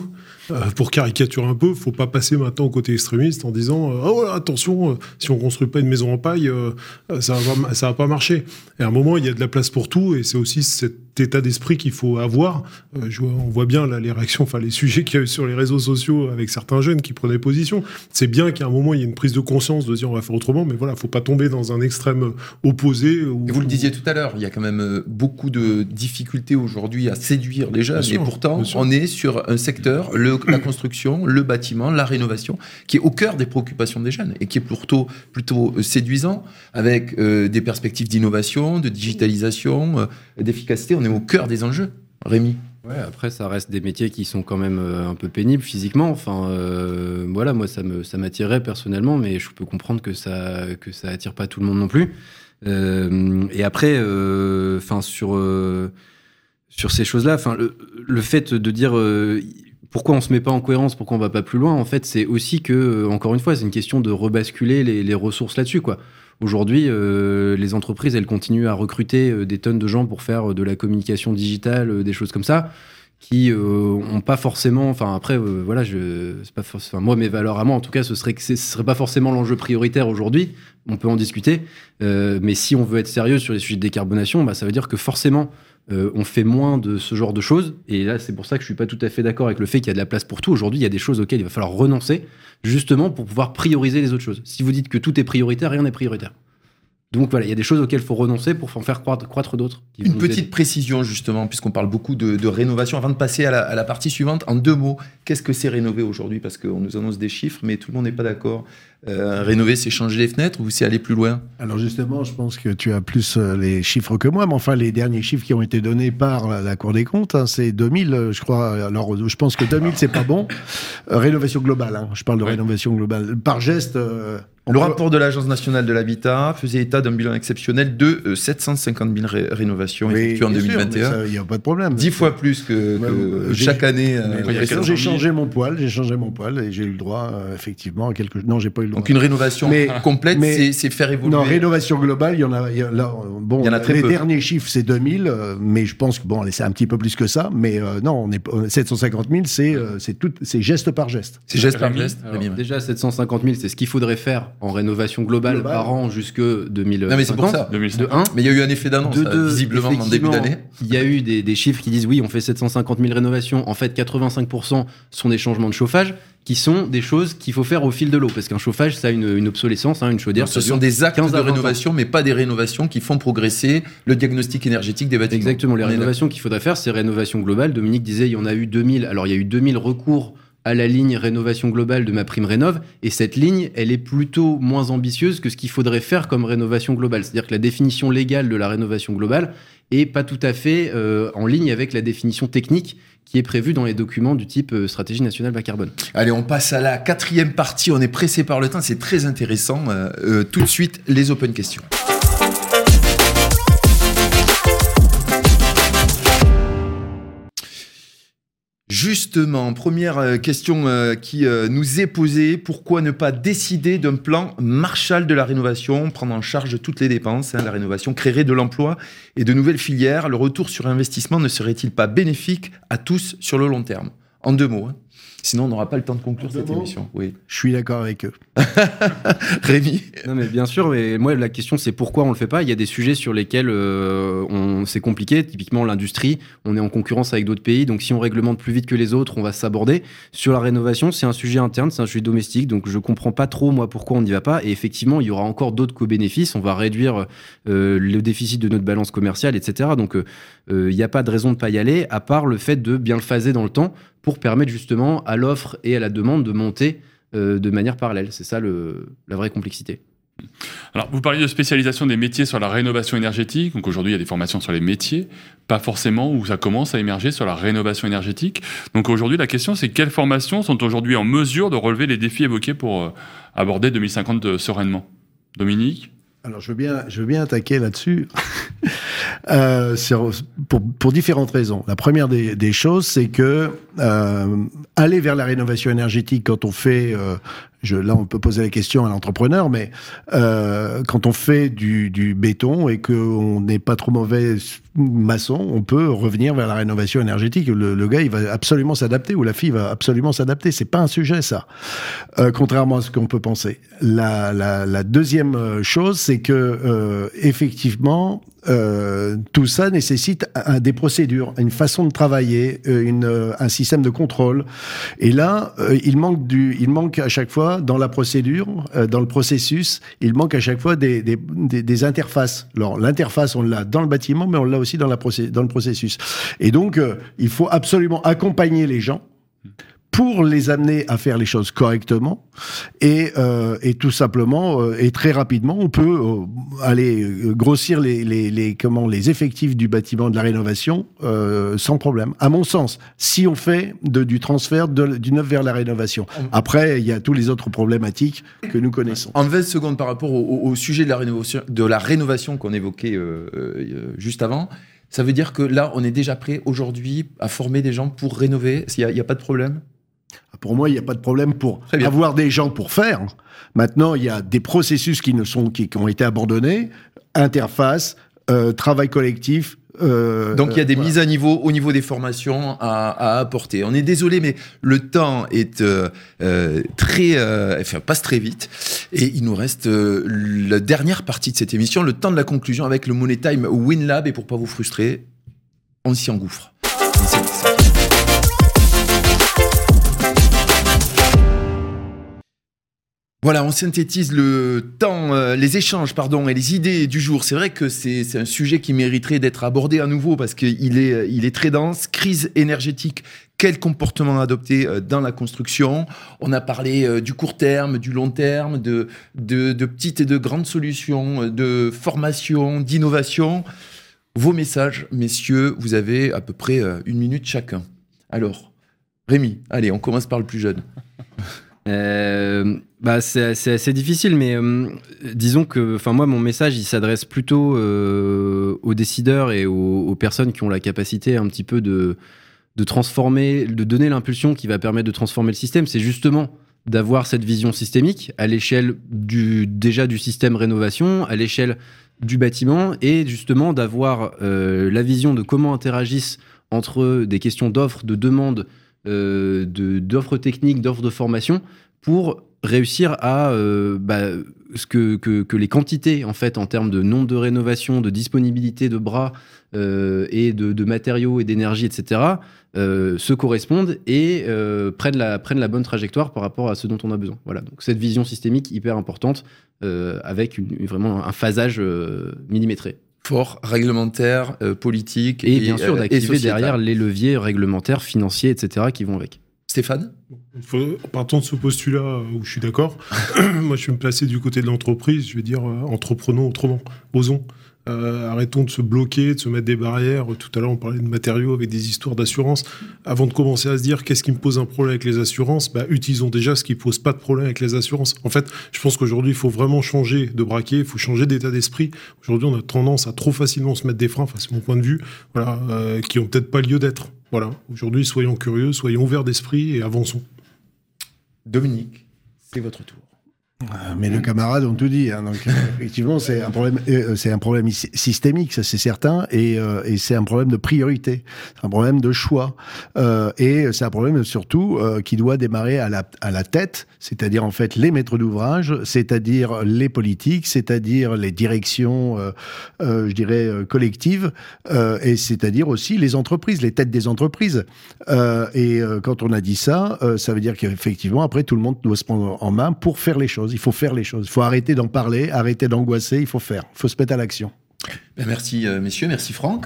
[0.51, 4.25] Euh, pour caricaturer un peu, faut pas passer maintenant au côté extrémiste en disant oh
[4.31, 6.71] attention, euh, si on construit pas une maison en paille, euh,
[7.19, 8.45] ça va ça va pas marcher.
[8.79, 10.63] Et à un moment il y a de la place pour tout et c'est aussi
[10.63, 12.63] cet état d'esprit qu'il faut avoir.
[12.97, 15.23] Euh, je vois- on voit bien là les réactions, enfin les sujets qu'il y a
[15.23, 17.83] eu sur les réseaux sociaux avec certains jeunes qui prenaient position.
[18.11, 20.13] C'est bien qu'à un moment il y ait une prise de conscience de dire on
[20.15, 23.23] va faire autrement, mais voilà, faut pas tomber dans un extrême opposé.
[23.25, 25.49] Où, Et vous le disiez tout à l'heure, il y a quand même euh, beaucoup
[25.49, 28.01] de difficultés aujourd'hui à séduire les jeunes.
[28.01, 32.57] Sûr, et pourtant, on est sur un secteur, le, la construction, le bâtiment, la rénovation,
[32.87, 36.43] qui est au cœur des préoccupations des jeunes et qui est plutôt, plutôt euh, séduisant,
[36.73, 40.05] avec euh, des perspectives d'innovation, de digitalisation, euh,
[40.41, 40.95] d'efficacité.
[40.95, 41.91] On est au cœur des enjeux.
[42.25, 42.55] Rémi
[42.85, 46.09] Ouais, après, ça reste des métiers qui sont quand même euh, un peu pénibles physiquement.
[46.09, 50.65] Enfin, euh, voilà, moi, ça me, ça m'attirait personnellement, mais je peux comprendre que ça,
[50.79, 52.15] que ça attire pas tout le monde non plus.
[52.65, 53.97] Euh, et après,
[54.77, 55.39] enfin, sur,
[56.69, 58.93] sur ces choses-là, enfin, le, le fait de dire
[59.91, 62.05] pourquoi on se met pas en cohérence, pourquoi on va pas plus loin, en fait,
[62.05, 65.81] c'est aussi que, encore une fois, c'est une question de rebasculer les, les ressources là-dessus,
[65.81, 65.99] quoi.
[66.41, 70.51] Aujourd'hui, euh, les entreprises, elles continuent à recruter euh, des tonnes de gens pour faire
[70.51, 72.71] euh, de la communication digitale, euh, des choses comme ça,
[73.19, 74.89] qui euh, ont pas forcément.
[74.89, 78.03] Enfin, après, euh, voilà, je, pas enfin, moi, mes valeurs à moi, en tout cas,
[78.03, 80.53] ce serait que ce serait pas forcément l'enjeu prioritaire aujourd'hui.
[80.87, 81.61] On peut en discuter,
[82.01, 84.71] Euh, mais si on veut être sérieux sur les sujets de décarbonation, bah, ça veut
[84.71, 85.51] dire que forcément,
[85.91, 87.75] euh, on fait moins de ce genre de choses.
[87.87, 89.65] Et là, c'est pour ça que je suis pas tout à fait d'accord avec le
[89.65, 90.51] fait qu'il y a de la place pour tout.
[90.51, 92.25] Aujourd'hui, il y a des choses auxquelles il va falloir renoncer,
[92.63, 94.41] justement pour pouvoir prioriser les autres choses.
[94.43, 96.33] Si vous dites que tout est prioritaire, rien n'est prioritaire.
[97.11, 99.27] Donc voilà, il y a des choses auxquelles il faut renoncer pour en faire croître,
[99.27, 99.81] croître d'autres.
[99.97, 100.47] Une petite aider.
[100.49, 102.99] précision justement, puisqu'on parle beaucoup de, de rénovation.
[102.99, 105.69] Avant de passer à la, à la partie suivante, en deux mots, qu'est-ce que c'est
[105.69, 106.39] rénover aujourd'hui?
[106.39, 108.63] Parce qu'on nous annonce des chiffres, mais tout le monde n'est pas d'accord.
[109.07, 111.41] Euh, rénover, c'est changer les fenêtres ou c'est aller plus loin?
[111.57, 114.75] Alors justement, je pense que tu as plus euh, les chiffres que moi, mais enfin
[114.75, 117.71] les derniers chiffres qui ont été donnés par la, la Cour des comptes, hein, c'est
[117.71, 118.73] 2000, euh, je crois.
[118.85, 120.47] Alors je pense que 2000 c'est pas bon.
[121.11, 122.51] Euh, rénovation globale, hein, je parle de Ouais.
[122.51, 123.37] rénovation globale.
[123.37, 124.37] Par geste, euh,
[124.67, 128.35] Le peut- rapport de l'Agence nationale de l'habitat faisait état d'un bilan exceptionnel de euh,
[128.35, 131.09] 750 000 ré- rénovations Oui, effectuées en bien sûr, 2021.
[131.09, 131.93] mais ça, Il n'y a pas de problème.
[131.95, 132.99] Dix fois plus que,
[133.51, 134.19] j'ai- chaque année.
[134.29, 135.13] Mais il y a bien sûr, 400 j'ai 000.
[135.13, 138.39] changé mon poil, j'ai changé mon poil et j'ai eu le droit, effectivement, à quelque.
[138.45, 141.31] Non, j'ai pas eu Donc une rénovation Mais- complète, mais- c'est- c'est faire évoluer.
[141.35, 142.69] Non, rénovation globale, il y en a.
[142.71, 144.09] il y a- là, euh, bon, Il y en a très les peu.
[144.09, 147.15] derniers chiffres, c'est 2000, euh, mais je pense que bon, c'est un petit peu plus
[147.15, 147.49] que ça.
[147.53, 150.91] Mais euh, non, on est on est 750 000, c'est euh, c'est tout, c'est geste
[150.91, 151.41] par geste.
[151.47, 152.19] C'est geste par geste.
[152.25, 155.73] Alors, déjà, 750 000, c'est ce qu'il faudrait faire en rénovation globale, Globale.
[155.73, 157.09] par an jusque 2050.
[157.11, 157.69] Non, mais c'est pour ça.
[157.71, 157.99] 2005.
[158.01, 158.23] De 1.
[158.35, 160.57] Mais il y a eu un effet d'annonce, De là, deux, visiblement, en début d'année.
[160.81, 163.67] Il y a eu des, des chiffres qui disent oui, on fait 750 000 rénovations.
[163.69, 166.13] En fait, 85% sont des changements de chauffage
[166.49, 168.25] qui sont des choses qu'il faut faire au fil de l'eau.
[168.33, 170.47] Parce qu'un chauffage, ça a une, une obsolescence, hein, une chaudière.
[170.47, 171.53] Ce ça sont des actes 15 de à 20 ans.
[171.53, 175.37] rénovation, mais pas des rénovations qui font progresser le diagnostic énergétique des bâtiments.
[175.37, 177.71] Exactement, les rénovations qu'il faudrait faire, c'est rénovation globale.
[177.71, 179.05] Dominique disait, il y en a eu 2000.
[179.05, 180.33] Alors, il y a eu 2000 recours
[180.69, 182.79] à la ligne rénovation globale de ma prime rénov.
[183.01, 186.93] Et cette ligne, elle est plutôt moins ambitieuse que ce qu'il faudrait faire comme rénovation
[186.93, 187.23] globale.
[187.23, 189.55] C'est-à-dire que la définition légale de la rénovation globale
[189.89, 193.73] est pas tout à fait euh, en ligne avec la définition technique qui est prévue
[193.73, 195.89] dans les documents du type euh, stratégie nationale bas carbone.
[196.13, 197.91] Allez, on passe à la quatrième partie.
[197.91, 199.85] On est pressé par le temps, c'est très intéressant.
[199.89, 201.81] Euh, tout de suite, les open questions.
[208.89, 212.57] Justement, première euh, question euh, qui euh, nous est posée.
[212.57, 217.07] Pourquoi ne pas décider d'un plan Marshall de la rénovation, prendre en charge toutes les
[217.07, 218.97] dépenses hein, La rénovation créerait de l'emploi
[219.35, 220.27] et de nouvelles filières?
[220.27, 224.09] Le retour sur investissement ne serait-il pas bénéfique à tous sur le long terme?
[224.41, 224.87] En deux mots.
[224.89, 224.95] hein.
[225.43, 227.09] Sinon, on n'aura pas le temps de conclure cette mots émission.
[227.13, 227.35] Oui.
[227.47, 228.33] Je suis d'accord avec eux.
[229.63, 232.61] Rémi Non mais bien sûr, mais moi la question c'est pourquoi on le fait pas?
[232.61, 235.45] Il y a des sujets sur lesquels euh, on c'est compliqué.
[235.45, 238.85] Typiquement l'industrie, on est en concurrence avec d'autres pays, donc si on réglemente plus vite
[238.85, 240.03] que les autres, on va s'aborder.
[240.31, 243.47] Sur la rénovation, c'est un sujet interne, c'est un sujet domestique, donc je comprends pas
[243.47, 244.63] trop moi pourquoi on n'y va pas.
[244.63, 246.55] Et effectivement, il y aura encore d'autres co-bénéfices.
[246.55, 247.27] On va réduire
[247.67, 249.91] euh, le déficit de notre balance commerciale, etc.
[249.97, 250.25] Donc euh,
[250.71, 252.81] euh, il n'y a pas de raison de pas y aller, à part le fait
[252.81, 256.09] de bien le phaser dans le temps pour permettre justement à l'offre et à la
[256.09, 258.31] demande de monter euh, de manière parallèle.
[258.31, 260.01] C'est ça la vraie complexité.
[260.93, 263.73] Alors, vous parliez de spécialisation des métiers sur la rénovation énergétique.
[263.73, 265.27] Donc aujourd'hui, il y a des formations sur les métiers,
[265.67, 268.61] pas forcément où ça commence à émerger sur la rénovation énergétique.
[268.93, 272.43] Donc aujourd'hui, la question, c'est quelles formations sont aujourd'hui en mesure de relever les défis
[272.43, 273.09] évoqués pour euh,
[273.53, 275.05] aborder 2050 euh, sereinement?
[275.57, 276.11] Dominique?
[276.43, 278.27] Alors, je veux bien, je veux bien attaquer là-dessus.
[279.49, 279.95] Euh,
[280.69, 281.83] pour, pour différentes raisons.
[281.87, 284.65] La première des, des choses, c'est que euh,
[284.95, 287.35] aller vers la rénovation énergétique quand on fait, euh,
[287.81, 289.91] je, là on peut poser la question à l'entrepreneur, mais
[290.33, 294.55] euh, quand on fait du, du béton et qu'on n'est pas trop mauvais
[294.95, 297.67] maçon, on peut revenir vers la rénovation énergétique.
[297.67, 300.71] Le, le gars, il va absolument s'adapter ou la fille va absolument s'adapter.
[300.71, 301.67] C'est pas un sujet ça,
[302.37, 303.79] Euh, contrairement à ce qu'on peut penser.
[304.01, 310.49] La, la, la deuxième euh, chose, c'est que euh, effectivement, euh, tout ça nécessite
[310.81, 314.65] des procédures, une façon de travailler, euh, une, euh, un système de contrôle.
[315.19, 319.27] Et là, il manque du, il manque à chaque fois dans la procédure, dans le
[319.27, 322.67] processus, il manque à chaque fois des, des, des, interfaces.
[322.75, 325.17] Alors l'interface, on l'a dans le bâtiment, mais on l'a aussi dans, la
[325.51, 326.17] dans le processus.
[326.59, 326.99] Et donc,
[327.37, 329.21] il faut absolument accompagner les gens
[330.11, 332.45] pour les amener à faire les choses correctement
[332.99, 338.23] et, euh, et tout simplement euh, et très rapidement on peut euh, aller grossir les,
[338.23, 341.05] les, les comment les effectifs du bâtiment de la rénovation
[341.77, 342.33] sans problème.
[342.39, 346.25] À mon sens si on fait de, du transfert de, du neuf vers la rénovation.
[346.51, 349.31] Après il y a tous les autres problématiques que nous connaissons.
[349.33, 353.17] En 20 secondes par rapport au, sujet de la rénovation, de la rénovation qu'on évoquait
[354.17, 354.69] juste avant,
[355.09, 358.37] ça veut dire que là, on est déjà prêt aujourd'hui à former des gens pour
[358.37, 358.85] rénover?
[358.97, 359.81] Il n'y a pas de problème?
[360.59, 363.25] Pour moi, il n'y a pas de problème pour avoir des gens pour faire.
[363.75, 366.89] Maintenant, il y a des processus qui ne sont qui, qui ont été abandonnés,
[367.33, 368.17] interface,
[368.49, 369.77] euh, travail collectif.
[370.01, 371.07] euh, Donc il y a des voilà.
[371.07, 373.83] mises à niveau au niveau des formations à, à apporter.
[373.85, 376.09] On est désolé, mais le temps est euh,
[376.97, 378.69] très, euh, enfin passe très vite,
[379.13, 382.83] et il nous reste la dernière partie de cette émission, le temps de la conclusion
[382.85, 384.27] avec le Money Time WinLab.
[384.27, 385.25] Et pour pas vous frustrer,
[386.03, 386.73] on s'y engouffre.
[393.41, 397.45] Voilà, on synthétise le temps, euh, les échanges, pardon, et les idées du jour.
[397.45, 401.13] C'est vrai que c'est un sujet qui mériterait d'être abordé à nouveau parce qu'il est,
[401.13, 402.07] euh, il est très dense.
[402.07, 403.23] Crise énergétique,
[403.57, 406.05] quel comportement adopter euh, dans la construction?
[406.41, 410.37] On a parlé du court terme, du long terme, de, de, de petites et de
[410.37, 413.63] grandes solutions, de formation, d'innovation.
[414.35, 417.83] Vos messages, messieurs, vous avez à peu près une minute chacun.
[418.29, 418.73] Alors,
[419.29, 420.81] Rémi, allez, on commence par le plus jeune.
[421.87, 424.89] Euh, bah, c'est assez difficile, mais euh,
[425.33, 430.51] disons que, enfin moi, mon message, il s'adresse plutôt euh, aux décideurs et aux, personnes
[430.51, 432.17] qui ont la capacité un petit peu de,
[432.75, 435.87] de transformer, de donner l'impulsion qui va permettre de transformer le système.
[435.87, 436.49] C'est justement
[436.85, 441.77] d'avoir cette vision systémique à l'échelle du déjà du système rénovation, à l'échelle
[442.21, 446.37] du bâtiment, et justement d'avoir la vision de comment interagissent
[446.71, 448.67] entre des questions d'offres, de demandes, de-
[449.05, 451.61] d'offres techniques, d'offres de formation,
[452.01, 454.29] pour réussir à euh, bah,
[454.75, 458.89] ce que, que, les quantités en fait en termes de nombre de rénovations, de disponibilité
[458.89, 459.33] de bras
[459.75, 462.21] euh, et de, matériaux et d'énergie, etc.
[462.75, 466.87] euh, se correspondent et euh, prennent, la, prennent la bonne trajectoire par rapport à ce
[466.87, 467.37] dont on a besoin.
[467.45, 469.43] Voilà, donc cette vision systémique hyper importante
[469.83, 472.97] euh, avec vraiment un phasage euh, millimétré.
[473.29, 475.43] Fort, réglementaire, euh, politique.
[475.43, 478.87] Et, bien sûr euh, d'activer derrière les leviers réglementaires, financiers, etc.
[478.91, 479.39] qui vont avec.
[479.67, 480.11] Stéphane?
[480.63, 482.97] Faut- Partons de ce postulat euh, où je suis d'accord,
[483.61, 486.79] moi je vais me placer du côté de l'entreprise, je vais dire euh, entreprenons autrement,
[487.13, 487.45] osons.
[487.89, 490.27] Euh, arrêtons de se bloquer, de se mettre des barrières.
[490.37, 492.63] Tout à l'heure, on parlait de matériaux avec des histoires d'assurance.
[493.03, 495.73] Avant de commencer à se dire qu'est-ce qui me pose un problème avec les assurances,
[495.73, 498.15] bah, utilisons déjà ce qui pose pas de problème avec les assurances.
[498.23, 501.49] En fait, je pense qu'aujourd'hui, il faut vraiment changer de braquet, il faut changer d'état
[501.49, 501.91] d'esprit.
[502.21, 504.83] Aujourd'hui, on a tendance à trop facilement se mettre des freins, c'est mon point de
[504.83, 505.01] vue,
[505.33, 507.09] voilà, euh, qui ont peut-être pas lieu d'être.
[507.31, 507.49] Voilà.
[507.71, 510.21] Aujourd'hui, soyons curieux, soyons ouverts d'esprit et avançons.
[511.45, 512.05] Dominique,
[512.41, 512.97] c'est votre tour.
[513.61, 515.11] Euh, Mais nos camarades ont tout dit.
[515.11, 518.77] hein, donc euh, effectivement, c'est un problème, euh, c'est un problème sy- systémique, ça c'est
[518.77, 521.25] certain, et, euh, et c'est un problème de priorité,
[521.59, 522.55] c'est un problème de choix,
[522.97, 526.87] euh, et c'est un problème surtout euh, qui doit démarrer à la, à la tête,
[527.01, 532.17] c'est-à-dire en fait les maîtres d'ouvrage, c'est-à-dire les politiques, c'est-à-dire les directions,
[532.79, 534.31] je dirais collectives,
[534.71, 537.65] euh, et c'est-à-dire aussi les entreprises, les têtes des entreprises.
[538.07, 541.57] Euh, et euh, quand on a dit ça, euh, ça veut dire qu'effectivement après tout
[541.57, 543.48] le monde doit se prendre en main pour faire les choses.
[543.53, 544.25] Il faut faire les choses.
[544.27, 546.19] Il faut arrêter d'en parler, arrêter d'angoisser.
[546.19, 546.63] Il faut faire.
[546.75, 547.51] Il faut se mettre à l'action.
[548.17, 549.65] Ben, merci euh, messieurs, merci Franck.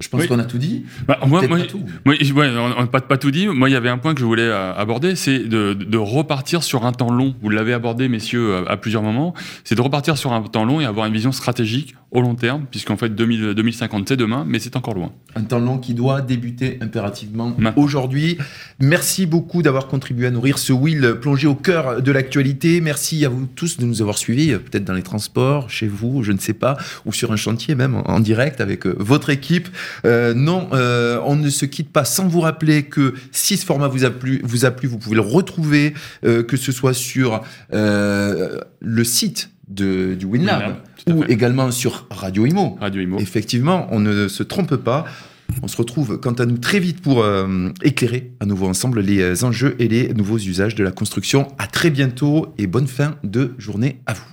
[0.00, 0.26] Je pense Oui.
[0.28, 0.84] qu'on a tout dit.
[1.06, 1.80] Bah, moi, pas tout.
[2.04, 3.46] moi, je- ouais, on n'a pas, pas tout dit.
[3.46, 6.64] Moi, il y avait un point que je voulais euh, aborder, c'est de, de repartir
[6.64, 7.36] sur un temps long.
[7.40, 9.34] Vous l'avez abordé, messieurs, à, à plusieurs moments.
[9.62, 12.66] C'est de repartir sur un temps long et avoir une vision stratégique au long terme,
[12.70, 15.12] puisqu'en fait, 2000 2050, c'est demain, mais c'est encore loin.
[15.34, 18.38] Un temps long qui doit débuter impérativement aujourd'hui.
[18.78, 22.80] Merci beaucoup d'avoir contribué à nourrir ce Will plongé au cœur de l'actualité.
[22.80, 26.30] Merci à vous tous de nous avoir suivis, peut-être dans les transports, chez vous, je
[26.30, 29.68] ne sais pas, ou sur un chantier même en direct avec euh, votre équipe.
[30.06, 33.88] Euh, non, euh, on ne se quitte pas sans vous rappeler que si ce format
[33.88, 35.94] vous a plu, vous, a plu, vous pouvez le retrouver,
[36.24, 37.42] euh, que ce soit sur
[37.72, 40.76] le site de, du WinLab,
[41.08, 42.76] ou également sur Radio Imo.
[42.80, 43.18] Radio Imo.
[43.18, 45.04] Effectivement, on ne se trompe pas.
[45.62, 49.20] On se retrouve quant à nous très vite pour euh, éclairer à nouveau ensemble les
[49.20, 51.48] euh, enjeux et les nouveaux usages de la construction.
[51.58, 54.24] À très bientôt et bonne fin de journée à vous.